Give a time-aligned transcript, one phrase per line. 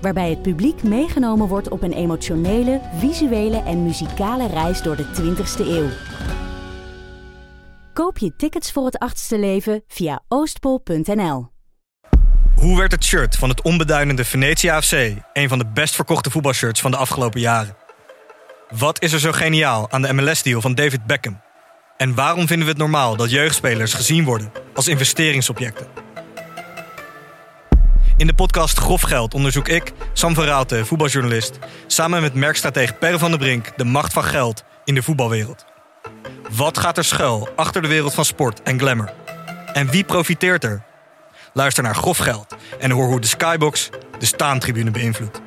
[0.00, 5.66] Waarbij het publiek meegenomen wordt op een emotionele, visuele en muzikale reis door de 20ste
[5.66, 5.88] eeuw.
[7.92, 11.48] Koop je tickets voor het achtste leven via oostpol.nl.
[12.54, 14.92] Hoe werd het shirt van het onbeduidende Venetia FC
[15.32, 17.76] een van de best verkochte voetbalshirts van de afgelopen jaren?
[18.78, 21.40] Wat is er zo geniaal aan de MLS-deal van David Beckham?
[21.96, 26.09] En waarom vinden we het normaal dat jeugdspelers gezien worden als investeringsobjecten?
[28.20, 33.30] In de podcast Grof Geld onderzoek ik, Sam van voetbaljournalist, samen met merkstratege Per van
[33.30, 35.64] der Brink de macht van geld in de voetbalwereld.
[36.50, 39.12] Wat gaat er schuil achter de wereld van sport en glamour?
[39.72, 40.82] En wie profiteert er?
[41.52, 45.40] Luister naar Grof Geld en hoor hoe de Skybox de staantribune beïnvloedt.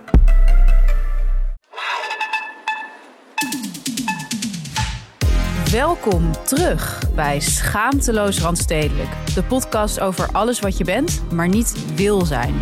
[5.74, 9.10] Welkom terug bij Schaamteloos Randstedelijk.
[9.34, 12.54] De podcast over alles wat je bent, maar niet wil zijn.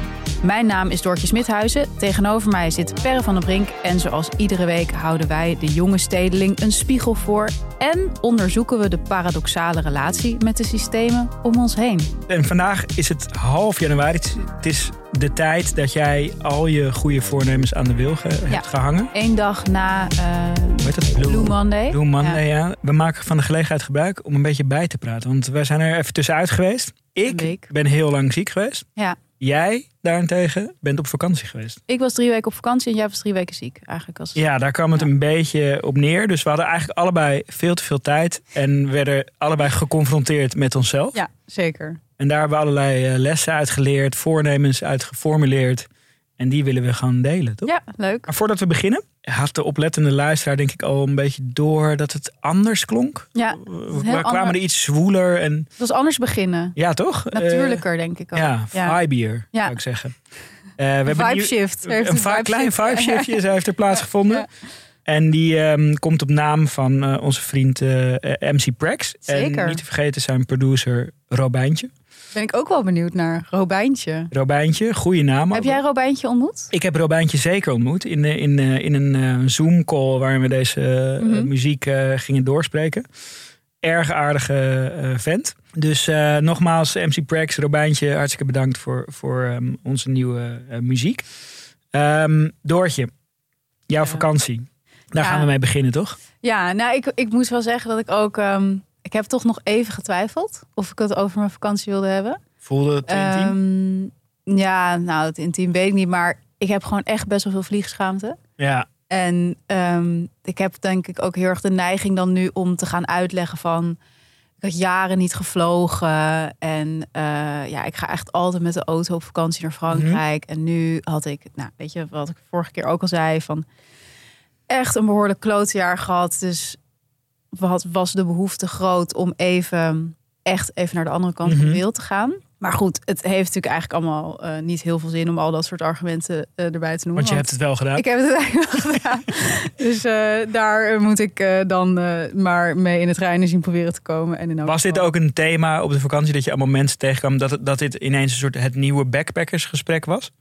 [0.44, 1.98] Mijn naam is Doortje Smithuizen.
[1.98, 3.70] Tegenover mij zit Perre van den Brink.
[3.84, 7.50] En zoals iedere week houden wij de jonge stedeling een spiegel voor.
[7.78, 12.00] En onderzoeken we de paradoxale relatie met de systemen om ons heen.
[12.28, 14.20] En vandaag is het half januari.
[14.56, 18.68] Het is de tijd dat jij al je goede voornemens aan de wil ge- hebt
[18.68, 19.10] gehangen.
[19.14, 20.18] Eén dag na eh,
[20.56, 21.14] Hoe heet dat?
[21.14, 21.90] Blue Monday.
[21.90, 22.76] Blue Monday, ja.
[22.82, 25.30] We maken van de gelegenheid gebruik om een beetje bij te praten.
[25.30, 26.94] Want wij zijn er even tussenuit geweest.
[27.14, 28.86] Ik ben heel lang ziek geweest.
[28.94, 29.16] Ja.
[29.38, 31.82] Jij daarentegen bent op vakantie geweest.
[31.86, 33.80] Ik was drie weken op vakantie en jij was drie weken ziek.
[33.84, 35.08] Eigenlijk als Ja, daar kwam het Ja.
[35.08, 36.28] een beetje op neer.
[36.28, 38.42] Dus we hadden eigenlijk allebei veel te veel tijd.
[38.54, 41.16] En werden allebei geconfronteerd met onszelf.
[41.16, 42.00] Ja, zeker.
[42.22, 45.88] En daar hebben we allerlei eh, lessen uit geleerd, voornemens uit geformuleerd.
[46.36, 47.70] En die willen we gaan delen, toch?
[47.70, 48.26] Ja, leuk.
[48.26, 52.12] Maar voordat we beginnen, had de oplettende luisteraar denk ik al een beetje door dat
[52.12, 53.28] het anders klonk.
[53.32, 56.72] Ja, We kwamen ander- er iets zwoeler en het was anders beginnen.
[56.74, 57.28] ja, toch?
[57.30, 58.38] Eh, Natuurlijker, denk ik ook.
[58.40, 59.62] ja, vibier, Ja.
[59.62, 60.16] zou ik zeggen.
[60.76, 61.86] Eh, we hebben Vibe shift.
[61.86, 62.88] Een vibe klein shift.
[62.90, 64.38] vibe shiftje heeft er plaatsgevonden.
[64.38, 64.48] Ja.
[65.04, 69.16] En die ehm, komt op naam van eh, onze vriend eh, eh, MC Prax.
[69.20, 69.62] Zeker.
[69.62, 71.90] En niet te vergeten zijn producer Robijntje.
[72.34, 74.26] Ben ik ook wel benieuwd naar Robijntje.
[74.30, 75.52] Robijntje, goede naam.
[75.52, 76.66] Heb jij Robijntje ontmoet?
[76.70, 80.48] Ik heb Robijntje zeker ontmoet in, eh, in, eh, in een eh, Zoom-call waarin we
[80.48, 81.48] deze Mhm.
[81.48, 83.06] muziek gingen doorspreken.
[83.80, 85.56] Erg aardige vent.
[85.74, 86.10] Dus
[86.40, 91.22] nogmaals, MC Prax, Robijntje, hartstikke bedankt voor, voor ehm, onze nieuwe muziek.
[91.90, 93.08] Ehm, Doortje,
[93.86, 94.62] jouw vakantie.
[95.08, 95.30] Daar Ja.
[95.30, 96.18] gaan we mee beginnen, toch?
[96.40, 98.38] Ja, nou, ik, ik moet wel zeggen dat ik ook...
[98.38, 102.42] ehm, ik heb toch nog even getwijfeld of ik het over mijn vakantie wilde hebben.
[102.58, 104.12] Voelde het intiem?
[104.44, 107.54] Ehm, ja, nou, het intiem weet ik niet, maar ik heb gewoon echt best wel
[107.54, 108.38] veel vliegschaamte.
[108.56, 112.76] Ja, En ehm, ik heb denk ik ook heel erg de neiging dan nu om
[112.76, 113.98] te gaan uitleggen van...
[114.58, 119.16] Ik had jaren niet gevlogen en eh, ja, ik ga echt altijd met de auto
[119.16, 120.46] op vakantie naar Frankrijk.
[120.46, 123.66] En nu had ik, nou weet je wat ik vorige keer ook al zei, van
[124.66, 126.38] echt een behoorlijk klootjaar gehad.
[126.40, 126.76] Dus
[127.60, 131.68] wat was de behoefte groot om even, echt even naar de andere kant van Mhm.
[131.68, 132.34] de wereld te gaan.
[132.58, 135.66] Maar goed, het heeft natuurlijk eigenlijk allemaal eh, niet heel veel zin om al dat
[135.66, 137.14] soort argumenten eh, erbij te noemen.
[137.14, 137.98] want je hebt het wel gedaan.
[137.98, 139.24] Ik heb het eigenlijk wel gedaan.
[139.76, 141.94] Dus eh, daar moet ik dan
[142.42, 144.38] maar mee in het reinen zien proberen te komen.
[144.38, 147.38] En in Was dit ook een thema op de vakantie dat je allemaal mensen tegenkwam
[147.38, 150.32] dat, het- dat dit ineens een soort het nieuwe backpackersgesprek was?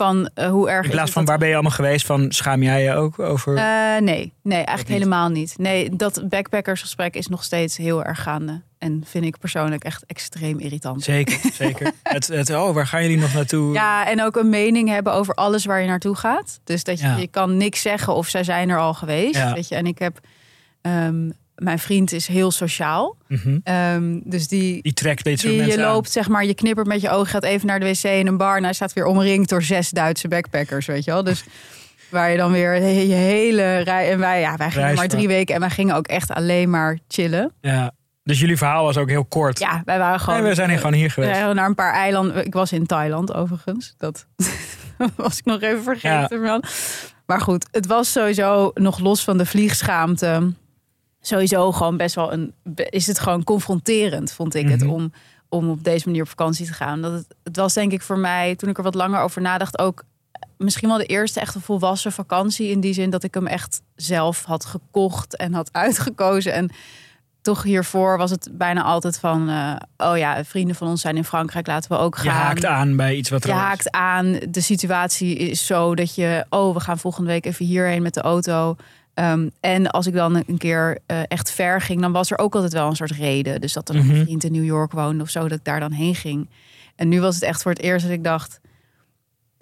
[0.00, 2.06] Van eh, hoe erg In plaats van waar ben je allemaal geweest?
[2.06, 3.56] Van schaam jij je ook over?
[3.56, 3.64] Eh,
[4.00, 4.98] nee, nee, eigenlijk niet?
[4.98, 5.54] helemaal niet.
[5.58, 8.60] Nee, dat backpackersgesprek is nog steeds heel erg gaande.
[8.78, 11.02] En vind ik persoonlijk echt extreem irritant.
[11.02, 11.92] Zeker, zeker.
[12.02, 13.72] Het, het, oh, waar gaan jullie nog naartoe?
[13.74, 16.60] Ja, en ook een mening hebben over alles waar je naartoe gaat.
[16.64, 17.16] Dus dat je, Ja.
[17.16, 19.34] je kan niks zeggen of zij zijn er al geweest.
[19.36, 19.54] Ja.
[19.54, 19.74] Weet je?
[19.74, 20.18] En ik heb...
[20.82, 23.16] ehm, mijn vriend is heel sociaal.
[23.28, 23.58] Mhm.
[23.64, 25.92] Ehm, dus die, Die trekt dit soort Die, mensen je aan.
[25.92, 28.36] loopt, zeg maar, je knippert met je ogen, gaat even naar de wc in een
[28.36, 28.56] bar.
[28.56, 31.24] En hij staat weer omringd door zes Duitse backpackers, weet je wel.
[31.24, 31.44] Dus
[32.08, 34.10] waar je dan weer je hele rij...
[34.10, 36.70] En wij, ja, wij gingen Reis maar drie weken en wij gingen ook echt alleen
[36.70, 37.52] maar chillen.
[37.60, 37.92] Ja.
[38.22, 39.58] Dus jullie verhaal was ook heel kort.
[39.58, 40.40] Ja, wij waren gewoon...
[40.40, 41.36] Nee, we zijn hier gewoon hier we geweest.
[41.36, 42.44] zijn naar een paar eilanden.
[42.44, 43.94] Ik was in Thailand overigens.
[43.98, 44.26] Dat
[45.16, 46.40] was ik nog even vergeten.
[46.42, 46.62] man.
[47.26, 50.52] Maar goed, het was sowieso nog los van de vliegschaamte.
[51.20, 52.52] Sowieso gewoon best wel een.
[52.74, 54.90] Is het gewoon confronterend, vond ik het, Mhm.
[54.90, 55.12] om,
[55.48, 57.00] om op deze manier op vakantie te gaan.
[57.00, 59.78] Dat het, het was denk ik voor mij, toen ik er wat langer over nadacht,
[59.78, 60.02] ook
[60.58, 62.68] misschien wel de eerste echte volwassen vakantie.
[62.70, 66.52] In die zin dat ik hem echt zelf had gekocht en had uitgekozen.
[66.52, 66.70] En
[67.42, 69.48] toch hiervoor was het bijna altijd van...
[69.48, 69.76] eh,
[70.10, 72.24] oh ja, vrienden van ons zijn in Frankrijk, laten we ook gaan.
[72.24, 74.32] Je haakt aan bij iets wat er Je haakt aan.
[74.48, 76.44] De situatie is zo dat je...
[76.50, 78.76] oh, we gaan volgende week even hierheen met de auto.
[79.20, 82.00] Ehm, en als ik dan een keer eh, echt ver ging...
[82.00, 83.60] dan was er ook altijd wel een soort reden.
[83.60, 84.14] Dus dat er nog Mhm.
[84.14, 85.48] een vriend in New York woonde of zo...
[85.48, 86.48] dat ik daar dan heen ging.
[86.96, 88.60] En nu was het echt voor het eerst dat ik dacht...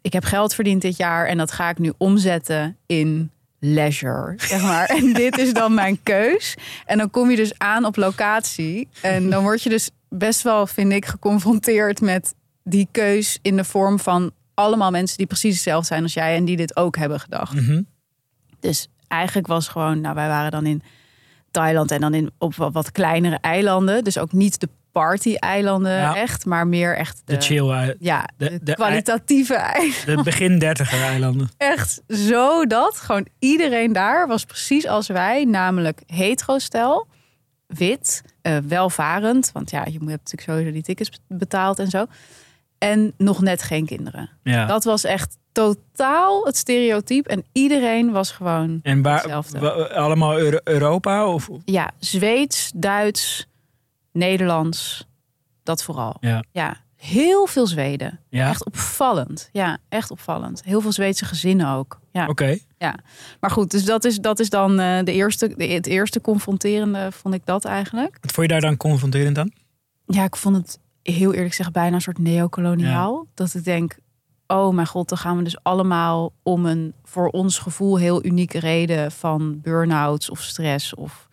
[0.00, 1.26] ik heb geld verdiend dit jaar...
[1.26, 4.86] en dat ga ik nu omzetten in leisure, zeg maar.
[4.98, 6.54] En dit is dan mijn keus.
[6.86, 8.88] En dan kom je dus aan op locatie.
[9.02, 12.34] En dan word je dus best wel, vind ik, geconfronteerd met
[12.64, 16.44] die keus in de vorm van allemaal mensen die precies hetzelfde zijn als jij en
[16.44, 17.54] die dit ook hebben gedacht.
[17.54, 17.82] Mhm.
[18.60, 20.82] Dus eigenlijk was gewoon, nou, wij waren dan in
[21.50, 24.04] Thailand en dan in, op wat, wat kleinere eilanden.
[24.04, 26.16] Dus ook niet de party-eilanden Ja.
[26.16, 30.16] echt, maar meer echt de, De chill, ja, de- de, de- kwalitatieve eilanden.
[30.16, 31.48] de begin dertiger eilanden.
[31.56, 32.96] Echt zo dat.
[32.96, 37.06] Gewoon iedereen daar was precies als wij, namelijk hetero-stel,
[37.66, 39.50] wit, eh, welvarend.
[39.52, 42.06] Want ja, je moet- hebt natuurlijk sowieso die tickets betaald en zo.
[42.78, 44.30] En nog net geen kinderen.
[44.42, 44.66] Ja.
[44.66, 47.28] Dat was echt totaal het stereotype.
[47.28, 49.94] En iedereen was gewoon, en waar, hetzelfde.
[49.94, 51.26] allemaal Euro- Europa?
[51.26, 53.46] Of, ja, Zweeds, Duits,
[54.12, 55.06] Nederlands.
[55.62, 56.16] Dat vooral.
[56.20, 56.44] Ja.
[56.52, 58.20] ja heel veel Zweden.
[58.28, 59.48] ja, Echt opvallend.
[59.52, 60.62] Ja, echt opvallend.
[60.64, 62.00] Heel veel Zweedse gezinnen ook.
[62.12, 62.26] Ja.
[62.26, 62.58] oké.
[63.40, 67.12] Maar goed, dus dat is, dat is dan eh, de eerste, de, het eerste confronterende,
[67.12, 68.18] vond ik dat eigenlijk.
[68.20, 69.52] Wat vond je daar dan confronterend aan?
[70.06, 73.26] Ja, ik vond het heel eerlijk gezegd bijna een soort neocoloniaal.
[73.34, 73.96] Dat ik denk,
[74.48, 78.58] oh mijn god, dan gaan we dus allemaal om een voor ons gevoel heel unieke
[78.58, 81.28] reden van burn-outs of stress of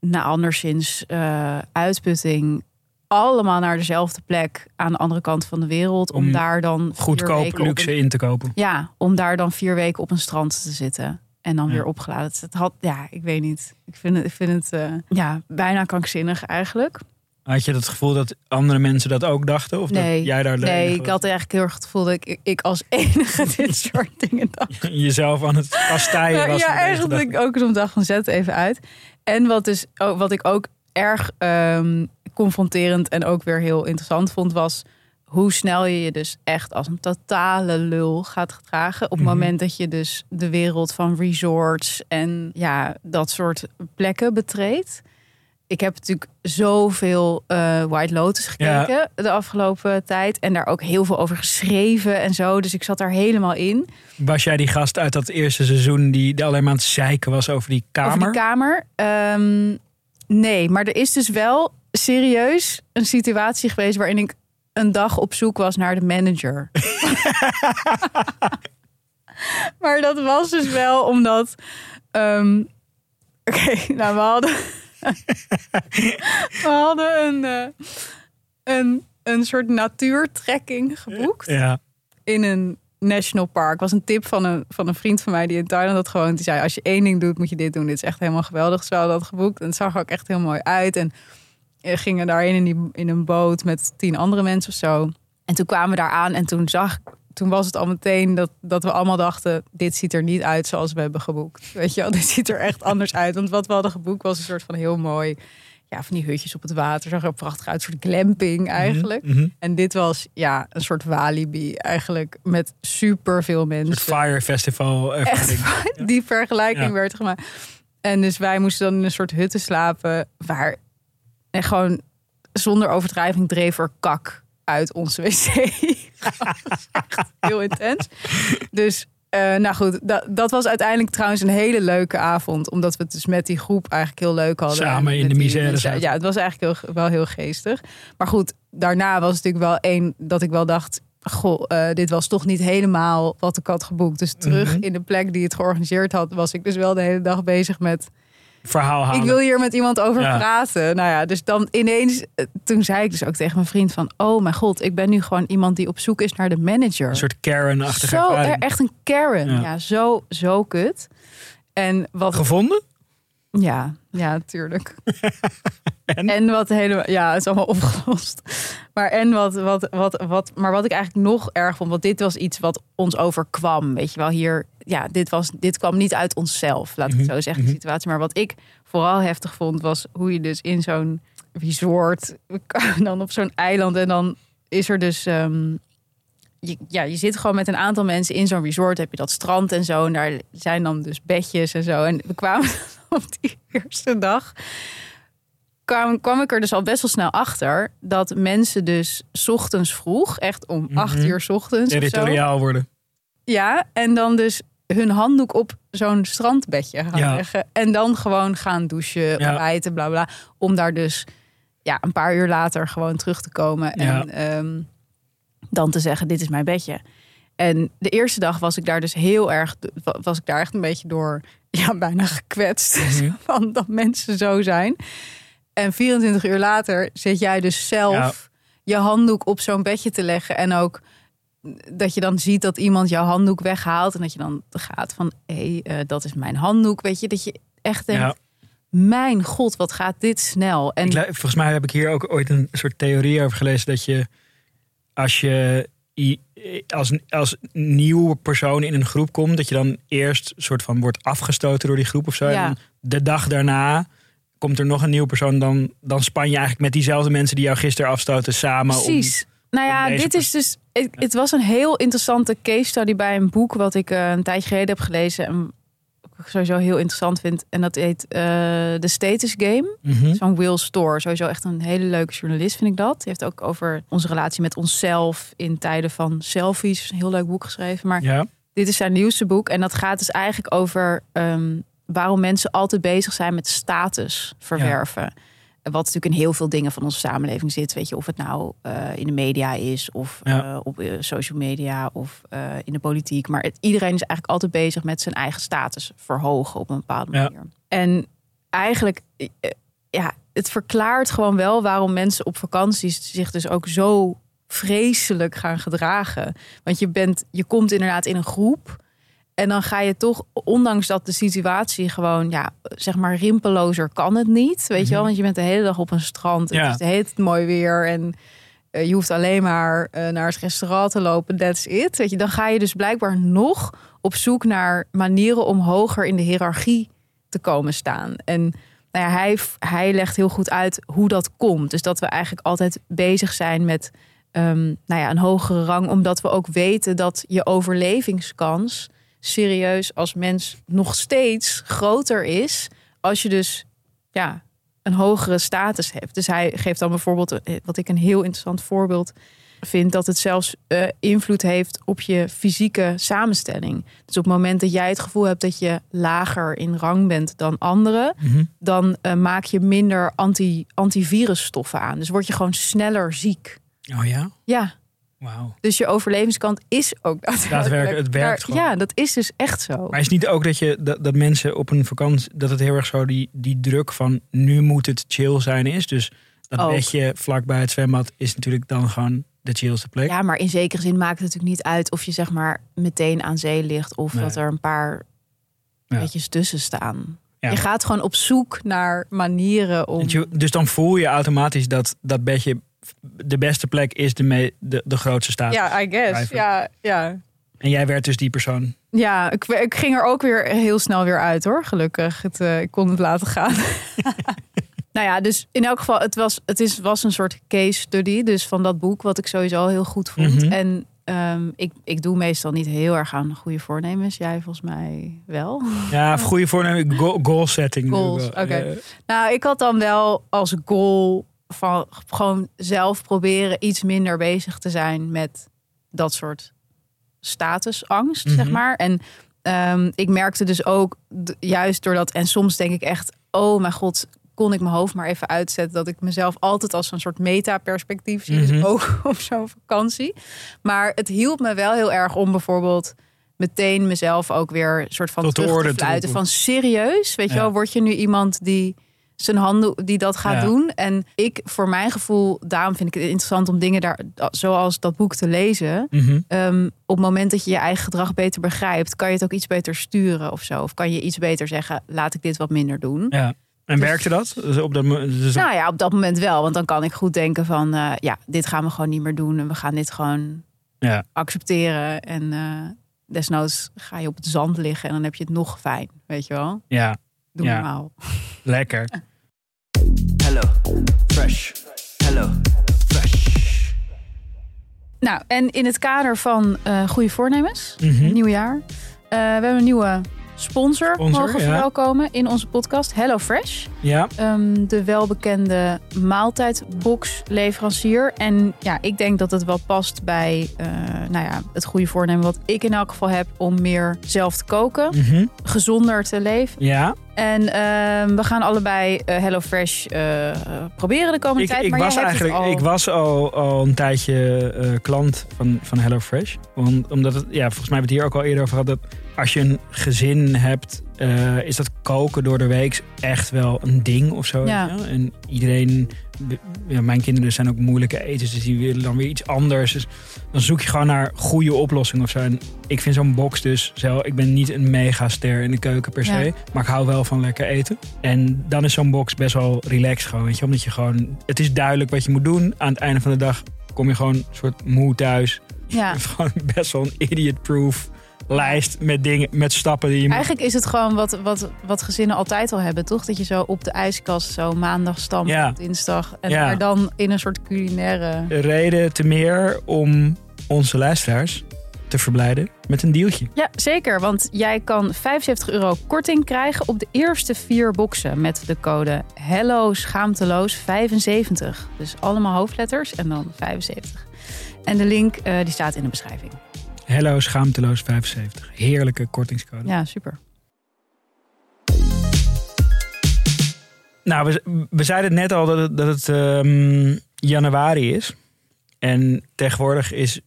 [0.00, 2.64] nou, anderszins eh, uitputting.
[3.06, 6.12] Allemaal naar dezelfde plek aan de andere kant van de wereld.
[6.12, 8.50] Om, Om daar dan Goedkoop luxe een- in te kopen.
[8.54, 11.20] ja, om daar dan vier weken op een strand te zitten.
[11.40, 11.72] En dan Ja.
[11.72, 12.24] weer opgeladen.
[12.24, 13.74] Het- Het had, ja, ik weet niet.
[13.84, 17.00] Ik vind het, ik vind het eh, ja, bijna krankzinnig eigenlijk.
[17.42, 19.80] Had je het gevoel dat andere mensen dat ook dachten?
[19.80, 22.38] Of Nee, dat jij daar Nee, ik had eigenlijk heel erg het gevoel dat ik,
[22.42, 24.88] ik als enige dit soort dingen dacht.
[25.06, 26.60] jezelf aan het kastijen was.
[26.60, 26.84] ja
[27.20, 28.80] ik ook zo'n dag van zet even uit.
[29.24, 34.52] En wat, dus, wat ik ook erg ehm, confronterend en ook weer heel interessant vond,
[34.52, 34.82] was
[35.24, 39.10] hoe snel je je dus echt als een totale lul gaat gedragen.
[39.10, 39.36] Op het Mhm.
[39.36, 45.02] moment dat je dus de wereld van resorts en ja, dat soort plekken betreedt.
[45.72, 50.38] Ik heb natuurlijk zoveel eh, White Lotus gekeken de afgelopen tijd.
[50.38, 52.60] En daar ook heel veel over geschreven en zo.
[52.60, 53.88] Dus ik zat daar helemaal in.
[54.16, 57.30] Was jij die gast uit dat eerste seizoen die die alleen maar aan het zeiken
[57.30, 58.12] was over die kamer?
[58.12, 58.84] Over die kamer.
[58.94, 59.76] Ehm,
[60.26, 64.34] nee, maar er is dus wel serieus een situatie geweest waarin ik
[64.72, 66.70] een dag op zoek was naar de manager.
[69.80, 71.54] maar dat was dus wel omdat.
[72.10, 72.62] ehm,
[73.44, 74.54] Oké, nou we hadden.
[76.62, 81.78] We hadden een, eh, een, een soort natuurtrekking geboekt Ja,
[82.24, 83.80] in een national park.
[83.80, 86.34] Was een tip van een, van een vriend van mij die in Thailand had gewoond.
[86.34, 87.86] Die zei, als je één ding doet, moet je dit doen.
[87.86, 88.84] Dit is echt helemaal geweldig.
[88.84, 89.60] Zo hadden dat geboekt.
[89.60, 90.96] En het zag er ook echt heel mooi uit.
[90.96, 91.12] En
[91.80, 95.10] we gingen daarheen in, die, in een boot met tien andere mensen of zo.
[95.44, 96.98] En toen kwamen we daar aan en toen zag
[97.34, 99.62] toen was het al meteen dat, dat we allemaal dachten...
[99.70, 101.72] dit ziet er niet uit zoals we hebben geboekt.
[101.72, 103.34] Weet je wel, dit ziet er echt anders uit.
[103.34, 105.34] Want wat we hadden geboekt was een soort van heel mooi...
[105.88, 107.10] ja, van die hutjes op het water.
[107.10, 109.24] Zag er prachtig uit, een soort glamping eigenlijk.
[109.24, 109.48] Mhm.
[109.58, 113.96] En dit was ja, een soort Walibi eigenlijk met super veel mensen.
[113.96, 116.06] soort Fire Festival Echt ervaring.
[116.08, 116.92] die vergelijking Ja.
[116.92, 117.42] werd gemaakt.
[118.00, 120.76] En dus wij moesten dan in een soort hutten slapen waar
[121.50, 122.00] en gewoon
[122.52, 125.54] zonder overdrijving dreef er kak uit onze wc.
[126.22, 128.08] Dat was echt heel intens.
[128.70, 132.70] Dus eh, nou goed, dat, dat was uiteindelijk trouwens een hele leuke avond.
[132.70, 134.78] Omdat we het dus met die groep eigenlijk heel leuk hadden.
[134.78, 136.00] Samen En in de misère.
[136.00, 137.80] Ja, het was eigenlijk heel, wel heel geestig.
[138.16, 141.00] Maar goed, daarna was het natuurlijk wel één dat ik wel dacht...
[141.20, 144.18] Goh, eh, dit was toch niet helemaal wat ik had geboekt.
[144.18, 144.82] Dus terug Mhm.
[144.82, 146.32] in de plek die het georganiseerd had...
[146.32, 148.08] was ik dus wel de hele dag bezig met...
[148.62, 149.20] Verhaal halen.
[149.20, 150.36] Ik wil hier met iemand over Ja.
[150.36, 150.96] praten.
[150.96, 152.24] Nou ja, dus dan ineens...
[152.34, 154.10] eh, Toen zei ik dus ook tegen mijn vriend van...
[154.16, 157.08] Oh mijn god, ik ben nu gewoon iemand die op zoek is naar de manager.
[157.08, 159.50] Een soort Karen-achtige Zo, er- echt een Karen.
[159.50, 159.60] Ja.
[159.60, 161.08] Ja, zo, zo kut.
[161.72, 162.34] En wat...
[162.34, 162.82] Gevonden?
[163.60, 164.94] Ja, ja, natuurlijk.
[166.04, 166.28] En?
[166.28, 166.46] en?
[166.46, 168.42] wat helemaal, ja, het is allemaal opgelost.
[168.94, 172.20] Maar en wat, wat, wat, wat, maar wat ik eigenlijk nog erg vond, want dit
[172.20, 176.14] was iets wat ons overkwam, weet je wel, hier, ja, dit was, dit kwam niet
[176.14, 177.78] uit onszelf, laat ik het Mhm, zo zeggen, de mhm.
[177.80, 178.08] situatie.
[178.08, 178.54] Maar wat ik
[178.84, 181.20] vooral heftig vond, was hoe je dus in zo'n
[181.52, 182.36] resort,
[182.98, 184.36] dan op zo'n eiland en dan
[184.68, 185.76] is er dus, ehm,
[186.58, 188.98] je, ja, je zit gewoon met een aantal mensen in zo'n resort.
[188.98, 190.06] Heb je dat strand en zo.
[190.06, 192.04] En daar zijn dan dus bedjes en zo.
[192.04, 192.70] En we kwamen
[193.18, 194.52] op die eerste dag.
[195.84, 199.94] Kwam, kwam ik er dus al best wel snel achter dat mensen dus 's ochtends
[199.94, 201.26] vroeg, echt om acht Mhm.
[201.26, 201.94] uur 's ochtends.
[201.94, 202.88] of zo, Territoriaal worden.
[203.44, 207.34] ja, en dan dus hun handdoek op zo'n strandbedje gaan Ja.
[207.34, 207.68] leggen.
[207.72, 209.48] En dan gewoon gaan douchen, Ja.
[209.48, 210.28] ontbijten, bla bla.
[210.58, 211.24] Om daar dus
[211.82, 213.92] ja, een paar uur later gewoon terug te komen.
[213.92, 214.24] En Ja.
[214.26, 214.80] ehm,
[215.70, 217.00] dan te zeggen, dit is mijn bedje.
[217.56, 219.76] En de eerste dag was ik daar dus heel erg,
[220.22, 221.40] was ik daar echt een beetje door,
[221.80, 222.96] ja, bijna gekwetst.
[222.96, 223.30] Mhm.
[223.46, 224.96] Van dat mensen zo zijn.
[225.72, 228.50] En 24 uur later zit jij dus zelf
[228.84, 230.56] je handdoek op zo'n bedje te leggen.
[230.56, 231.00] En ook
[231.92, 234.14] dat je dan ziet dat iemand jouw handdoek weghaalt.
[234.14, 237.00] En dat je dan gaat van, hé, hey, eh, dat is mijn handdoek.
[237.00, 238.34] Weet je, dat je echt denkt, Ja.
[238.88, 240.92] mijn god, wat gaat dit snel.
[240.92, 244.04] En Ik volgens mij heb ik hier ook ooit een soort theorie over gelezen dat
[244.04, 244.26] je
[245.14, 245.88] als je
[246.88, 251.24] als, als nieuwe persoon in een groep komt, dat je dan eerst soort van wordt
[251.24, 252.48] afgestoten door die groep of zo.
[252.48, 252.66] Ja.
[252.66, 254.06] En de dag daarna
[254.58, 257.64] komt er nog een nieuwe persoon, dan, dan span je eigenlijk met diezelfde mensen die
[257.64, 258.96] jou gisteren afstoten samen.
[258.96, 259.46] om- Precies.
[259.70, 260.76] nou ja, om dit is dus.
[260.92, 264.42] Het, het was een heel interessante case study bij een boek wat ik eh, een
[264.42, 265.46] tijdje geleden heb gelezen.
[265.46, 265.72] En
[266.44, 267.64] ik sowieso heel interessant vind.
[267.68, 268.40] En dat heet eh
[268.94, 269.96] The Status Game.
[270.02, 270.34] Mhm.
[270.34, 271.20] Van Will Store.
[271.20, 273.14] Sowieso echt een hele leuke journalist, vind ik dat.
[273.14, 277.10] Die heeft ook over onze relatie met onszelf in tijden van selfies.
[277.10, 278.08] Een heel leuk boek geschreven.
[278.08, 279.68] Maar Ja, dit is zijn nieuwste boek.
[279.68, 285.32] En dat gaat dus eigenlijk over ehm, waarom mensen altijd bezig zijn met status verwerven.
[285.82, 287.92] Wat natuurlijk in heel veel dingen van onze samenleving zit.
[287.92, 290.72] Weet je, of het nou eh, in de media is, of Ja.
[290.72, 292.40] eh, op eh, social media, of
[292.84, 293.48] in de politiek.
[293.48, 297.32] Maar het, iedereen is eigenlijk altijd bezig met zijn eigen status verhogen op een bepaalde
[297.32, 297.42] Ja.
[297.42, 297.62] manier.
[297.88, 298.26] En
[298.70, 299.20] eigenlijk,
[300.10, 305.78] ja, het verklaart gewoon wel waarom mensen op vakanties zich dus ook zo vreselijk gaan
[305.78, 306.54] gedragen.
[306.84, 308.96] Want je bent, je komt inderdaad in een groep.
[309.54, 314.34] En dan ga je toch, ondanks dat de situatie gewoon, ja, zeg maar, rimpelozer kan
[314.34, 314.86] het niet.
[314.86, 315.24] Weet je wel, Mhm.
[315.24, 316.70] want je bent de hele dag op een strand.
[316.70, 316.82] Ja.
[316.82, 318.06] Het is tijd mooi weer.
[318.08, 318.34] En
[318.90, 321.56] eh, je hoeft alleen maar eh, naar het restaurant te lopen.
[321.56, 322.16] That's it.
[322.16, 323.90] Weet je, dan ga je dus blijkbaar nog
[324.20, 327.10] op zoek naar manieren om hoger in de hiërarchie
[327.48, 328.34] te komen staan.
[328.44, 328.60] En
[329.12, 331.90] nou ja, hij, hij legt heel goed uit hoe dat komt.
[331.90, 334.10] Dus dat we eigenlijk altijd bezig zijn met
[334.50, 339.08] ehm, nou ja, een hogere rang, omdat we ook weten dat je overlevingskans
[339.44, 342.88] serieus als mens nog steeds groter is
[343.20, 343.84] als je dus
[344.32, 344.62] ja,
[345.02, 346.34] een hogere status hebt.
[346.34, 349.32] Dus hij geeft dan bijvoorbeeld, eh, wat ik een heel interessant voorbeeld
[349.80, 354.04] vind, dat het zelfs eh, invloed heeft op je fysieke samenstelling.
[354.24, 357.56] Dus op het moment dat jij het gevoel hebt dat je lager in rang bent
[357.58, 358.64] dan anderen, Mhm.
[358.78, 362.18] dan eh, maak je minder anti, antivirusstoffen aan.
[362.18, 363.76] Dus word je gewoon sneller ziek.
[364.18, 364.50] Oh ja?
[364.64, 364.94] Ja,
[365.80, 368.26] Dus je overlevingskant is ook daadwerkelijk.
[368.26, 368.80] Het werkt gewoon.
[368.80, 369.96] Ja, dat is dus echt zo.
[370.08, 372.80] Maar is het niet ook dat, je, dat, dat mensen op een vakantie, dat het
[372.80, 376.06] heel erg zo die, die druk van nu moet het chill zijn is?
[376.06, 376.30] Dus
[376.68, 376.90] dat Ook.
[376.90, 380.28] bedje vlakbij het zwembad is natuurlijk dan gewoon de chillste plek.
[380.28, 383.42] Ja, maar in zekere zin maakt het natuurlijk niet uit of je zeg maar meteen
[383.42, 384.42] aan zee ligt of Nee.
[384.42, 385.22] dat er een paar
[386.06, 386.18] Ja.
[386.18, 387.38] beetjes tussen staan.
[387.58, 387.70] Ja.
[387.70, 390.28] Je gaat gewoon op zoek naar manieren om.
[390.28, 392.80] Je- Dus dan voel je automatisch dat dat bedje
[393.20, 395.72] de beste plek is, de, me, de, de grootste staat.
[395.72, 396.50] Ja, I guess.
[396.50, 397.36] Ja, ja.
[397.78, 398.94] En jij werd dus die persoon.
[399.10, 402.42] ja ik, ik ging er ook weer heel snel weer uit hoor, gelukkig.
[402.42, 403.74] Het, eh, ik kon het laten gaan.
[405.12, 408.42] nou ja, dus in elk geval, het was, het is, was een soort case study.
[408.42, 410.64] Dus van dat boek, wat ik sowieso heel goed vond.
[410.64, 410.72] Mhm.
[410.72, 414.36] En ehm, ik, ik doe meestal niet heel erg aan goede voornemens.
[414.36, 415.82] Jij volgens mij wel.
[416.10, 418.10] Ja, goede voornemen, goal, goal setting.
[418.10, 418.98] Goals, oké.
[419.26, 424.90] Nou, ik had dan wel als goal van gewoon zelf proberen iets minder bezig te
[424.90, 425.68] zijn met
[426.10, 426.72] dat soort
[427.40, 428.72] statusangst, zeg Mhm.
[428.72, 428.94] maar.
[428.94, 429.20] En
[429.62, 431.16] ehm, ik merkte dus ook,
[431.60, 435.26] juist doordat, en soms denk ik echt, oh mijn god, kon ik mijn hoofd maar
[435.26, 438.72] even uitzetten dat ik mezelf altijd als een soort meta-perspectief zie, Mhm.
[438.72, 440.34] dus ook op zo'n vakantie.
[440.82, 443.14] Maar het hielp me wel heel erg om bijvoorbeeld
[443.56, 446.30] meteen mezelf ook weer een soort van Tot terug te te fluiten.
[446.30, 448.94] Van serieus, weet je wel, word je nu iemand die
[449.36, 450.64] zijn handen die dat gaat Ja.
[450.64, 450.88] doen.
[450.94, 454.20] En ik, voor mijn gevoel, daarom vind ik het interessant om dingen daar,
[454.50, 456.06] zoals dat boek te lezen.
[456.10, 456.40] Mhm.
[456.48, 459.52] Ehm, op het moment dat je je eigen gedrag beter begrijpt, kan je het ook
[459.52, 460.82] iets beter sturen of zo.
[460.82, 463.26] Of kan je iets beter zeggen, laat ik dit wat minder doen.
[463.28, 463.52] Ja.
[463.84, 464.52] En Dus- werkte dat?
[464.62, 466.62] Dus op dat, dus Nou ja, op dat moment wel.
[466.62, 469.34] Want dan kan ik goed denken van, eh, ja, dit gaan we gewoon niet meer
[469.34, 469.58] doen.
[469.58, 470.62] En we gaan dit gewoon
[470.98, 471.24] Ja.
[471.32, 472.20] accepteren.
[472.20, 472.90] En eh,
[473.26, 476.08] desnoods ga je op het zand liggen en dan heb je het nog fijn.
[476.26, 476.82] Weet je wel?
[476.88, 477.16] ja,
[477.52, 477.74] Doe Ja.
[477.74, 478.12] normaal.
[478.62, 479.08] Lekker.
[480.44, 480.60] Hello,
[481.26, 481.72] fresh.
[482.24, 482.50] Hello,
[483.08, 483.48] fresh.
[485.20, 488.74] Nou, en in het kader van eh goede voornemens, nieuw jaar.
[488.74, 488.84] eh,
[489.28, 490.20] we hebben een nieuwe
[490.54, 491.64] sponsor, Sponsor, mogen ja.
[491.64, 493.14] verwelkomen in onze podcast.
[493.14, 493.86] Hello Fresh.
[494.00, 498.32] Ja, Ehm, de welbekende maaltijdbox-leverancier.
[498.36, 500.86] En ja, ik denk dat het wel past bij eh,
[501.30, 504.64] nou ja, het goede voornemen wat ik in elk geval heb om meer zelf te
[504.64, 505.46] koken, mhm.
[505.64, 506.84] gezonder te leven.
[506.84, 507.14] ja.
[507.34, 510.56] En ehm, we gaan allebei eh, HelloFresh eh, eh,
[510.96, 511.84] proberen de komende Ik, tijd.
[511.84, 512.70] ik maar was eigenlijk al.
[512.70, 516.54] ik was al, al een tijdje klant van, van HelloFresh.
[516.74, 518.86] Want, omdat het, ja, volgens mij hebben we het hier ook al eerder over gehad.
[518.86, 518.98] Dat
[519.36, 524.02] als je een gezin hebt, eh, is dat koken door de week echt wel een
[524.02, 524.66] ding of zo.
[524.66, 524.96] Ja.
[525.08, 526.10] En iedereen,
[526.86, 529.92] ja, mijn kinderen zijn ook moeilijke eters, dus die willen dan weer iets anders.
[529.92, 530.06] Dus
[530.50, 532.38] dan zoek je gewoon naar goede oplossingen of zo.
[532.38, 536.12] En ik vind zo'n box dus zelf, ik ben niet een megaster in de keuken
[536.12, 537.98] per se, maar ik hou wel van lekker eten.
[538.20, 541.60] En dan is zo'n box best wel relaxed gewoon, weet je, omdat je gewoon, het
[541.60, 542.74] is duidelijk wat je moet doen.
[542.78, 543.62] Aan het einde van de dag
[543.94, 545.60] kom je gewoon een soort moe thuis.
[545.86, 546.14] Ja.
[546.18, 548.10] Gewoon best wel een idiot-proof
[548.54, 552.02] lijst met dingen, met stappen die je moet Eigenlijk is het gewoon wat, wat, wat
[552.02, 553.24] gezinnen altijd al hebben, toch?
[553.24, 555.72] Dat je zo op de ijskast zo maandag stampt, Ja.
[555.72, 556.36] dinsdag.
[556.40, 556.64] En Ja.
[556.64, 558.44] maar dan in een soort culinaire...
[558.60, 560.36] reden te meer om
[560.68, 561.64] onze luisteraars
[562.08, 563.46] te verblijden met een dealtje.
[563.54, 564.20] Ja, zeker.
[564.20, 569.22] Want jij kan 75 euro korting krijgen op de eerste vier boxen met de code
[569.34, 571.88] Hello Schaamteloos 75.
[571.98, 574.26] Dus allemaal hoofdletters en dan 75.
[574.84, 576.52] En de link eh, die staat in de beschrijving.
[577.12, 578.70] Hello Schaamteloos 75.
[578.74, 579.88] Heerlijke kortingscode.
[579.88, 580.38] Ja, super.
[584.24, 588.34] Nou, we, we zeiden het net al dat het, dat het ehm, januari is.
[588.98, 590.40] En tegenwoordig is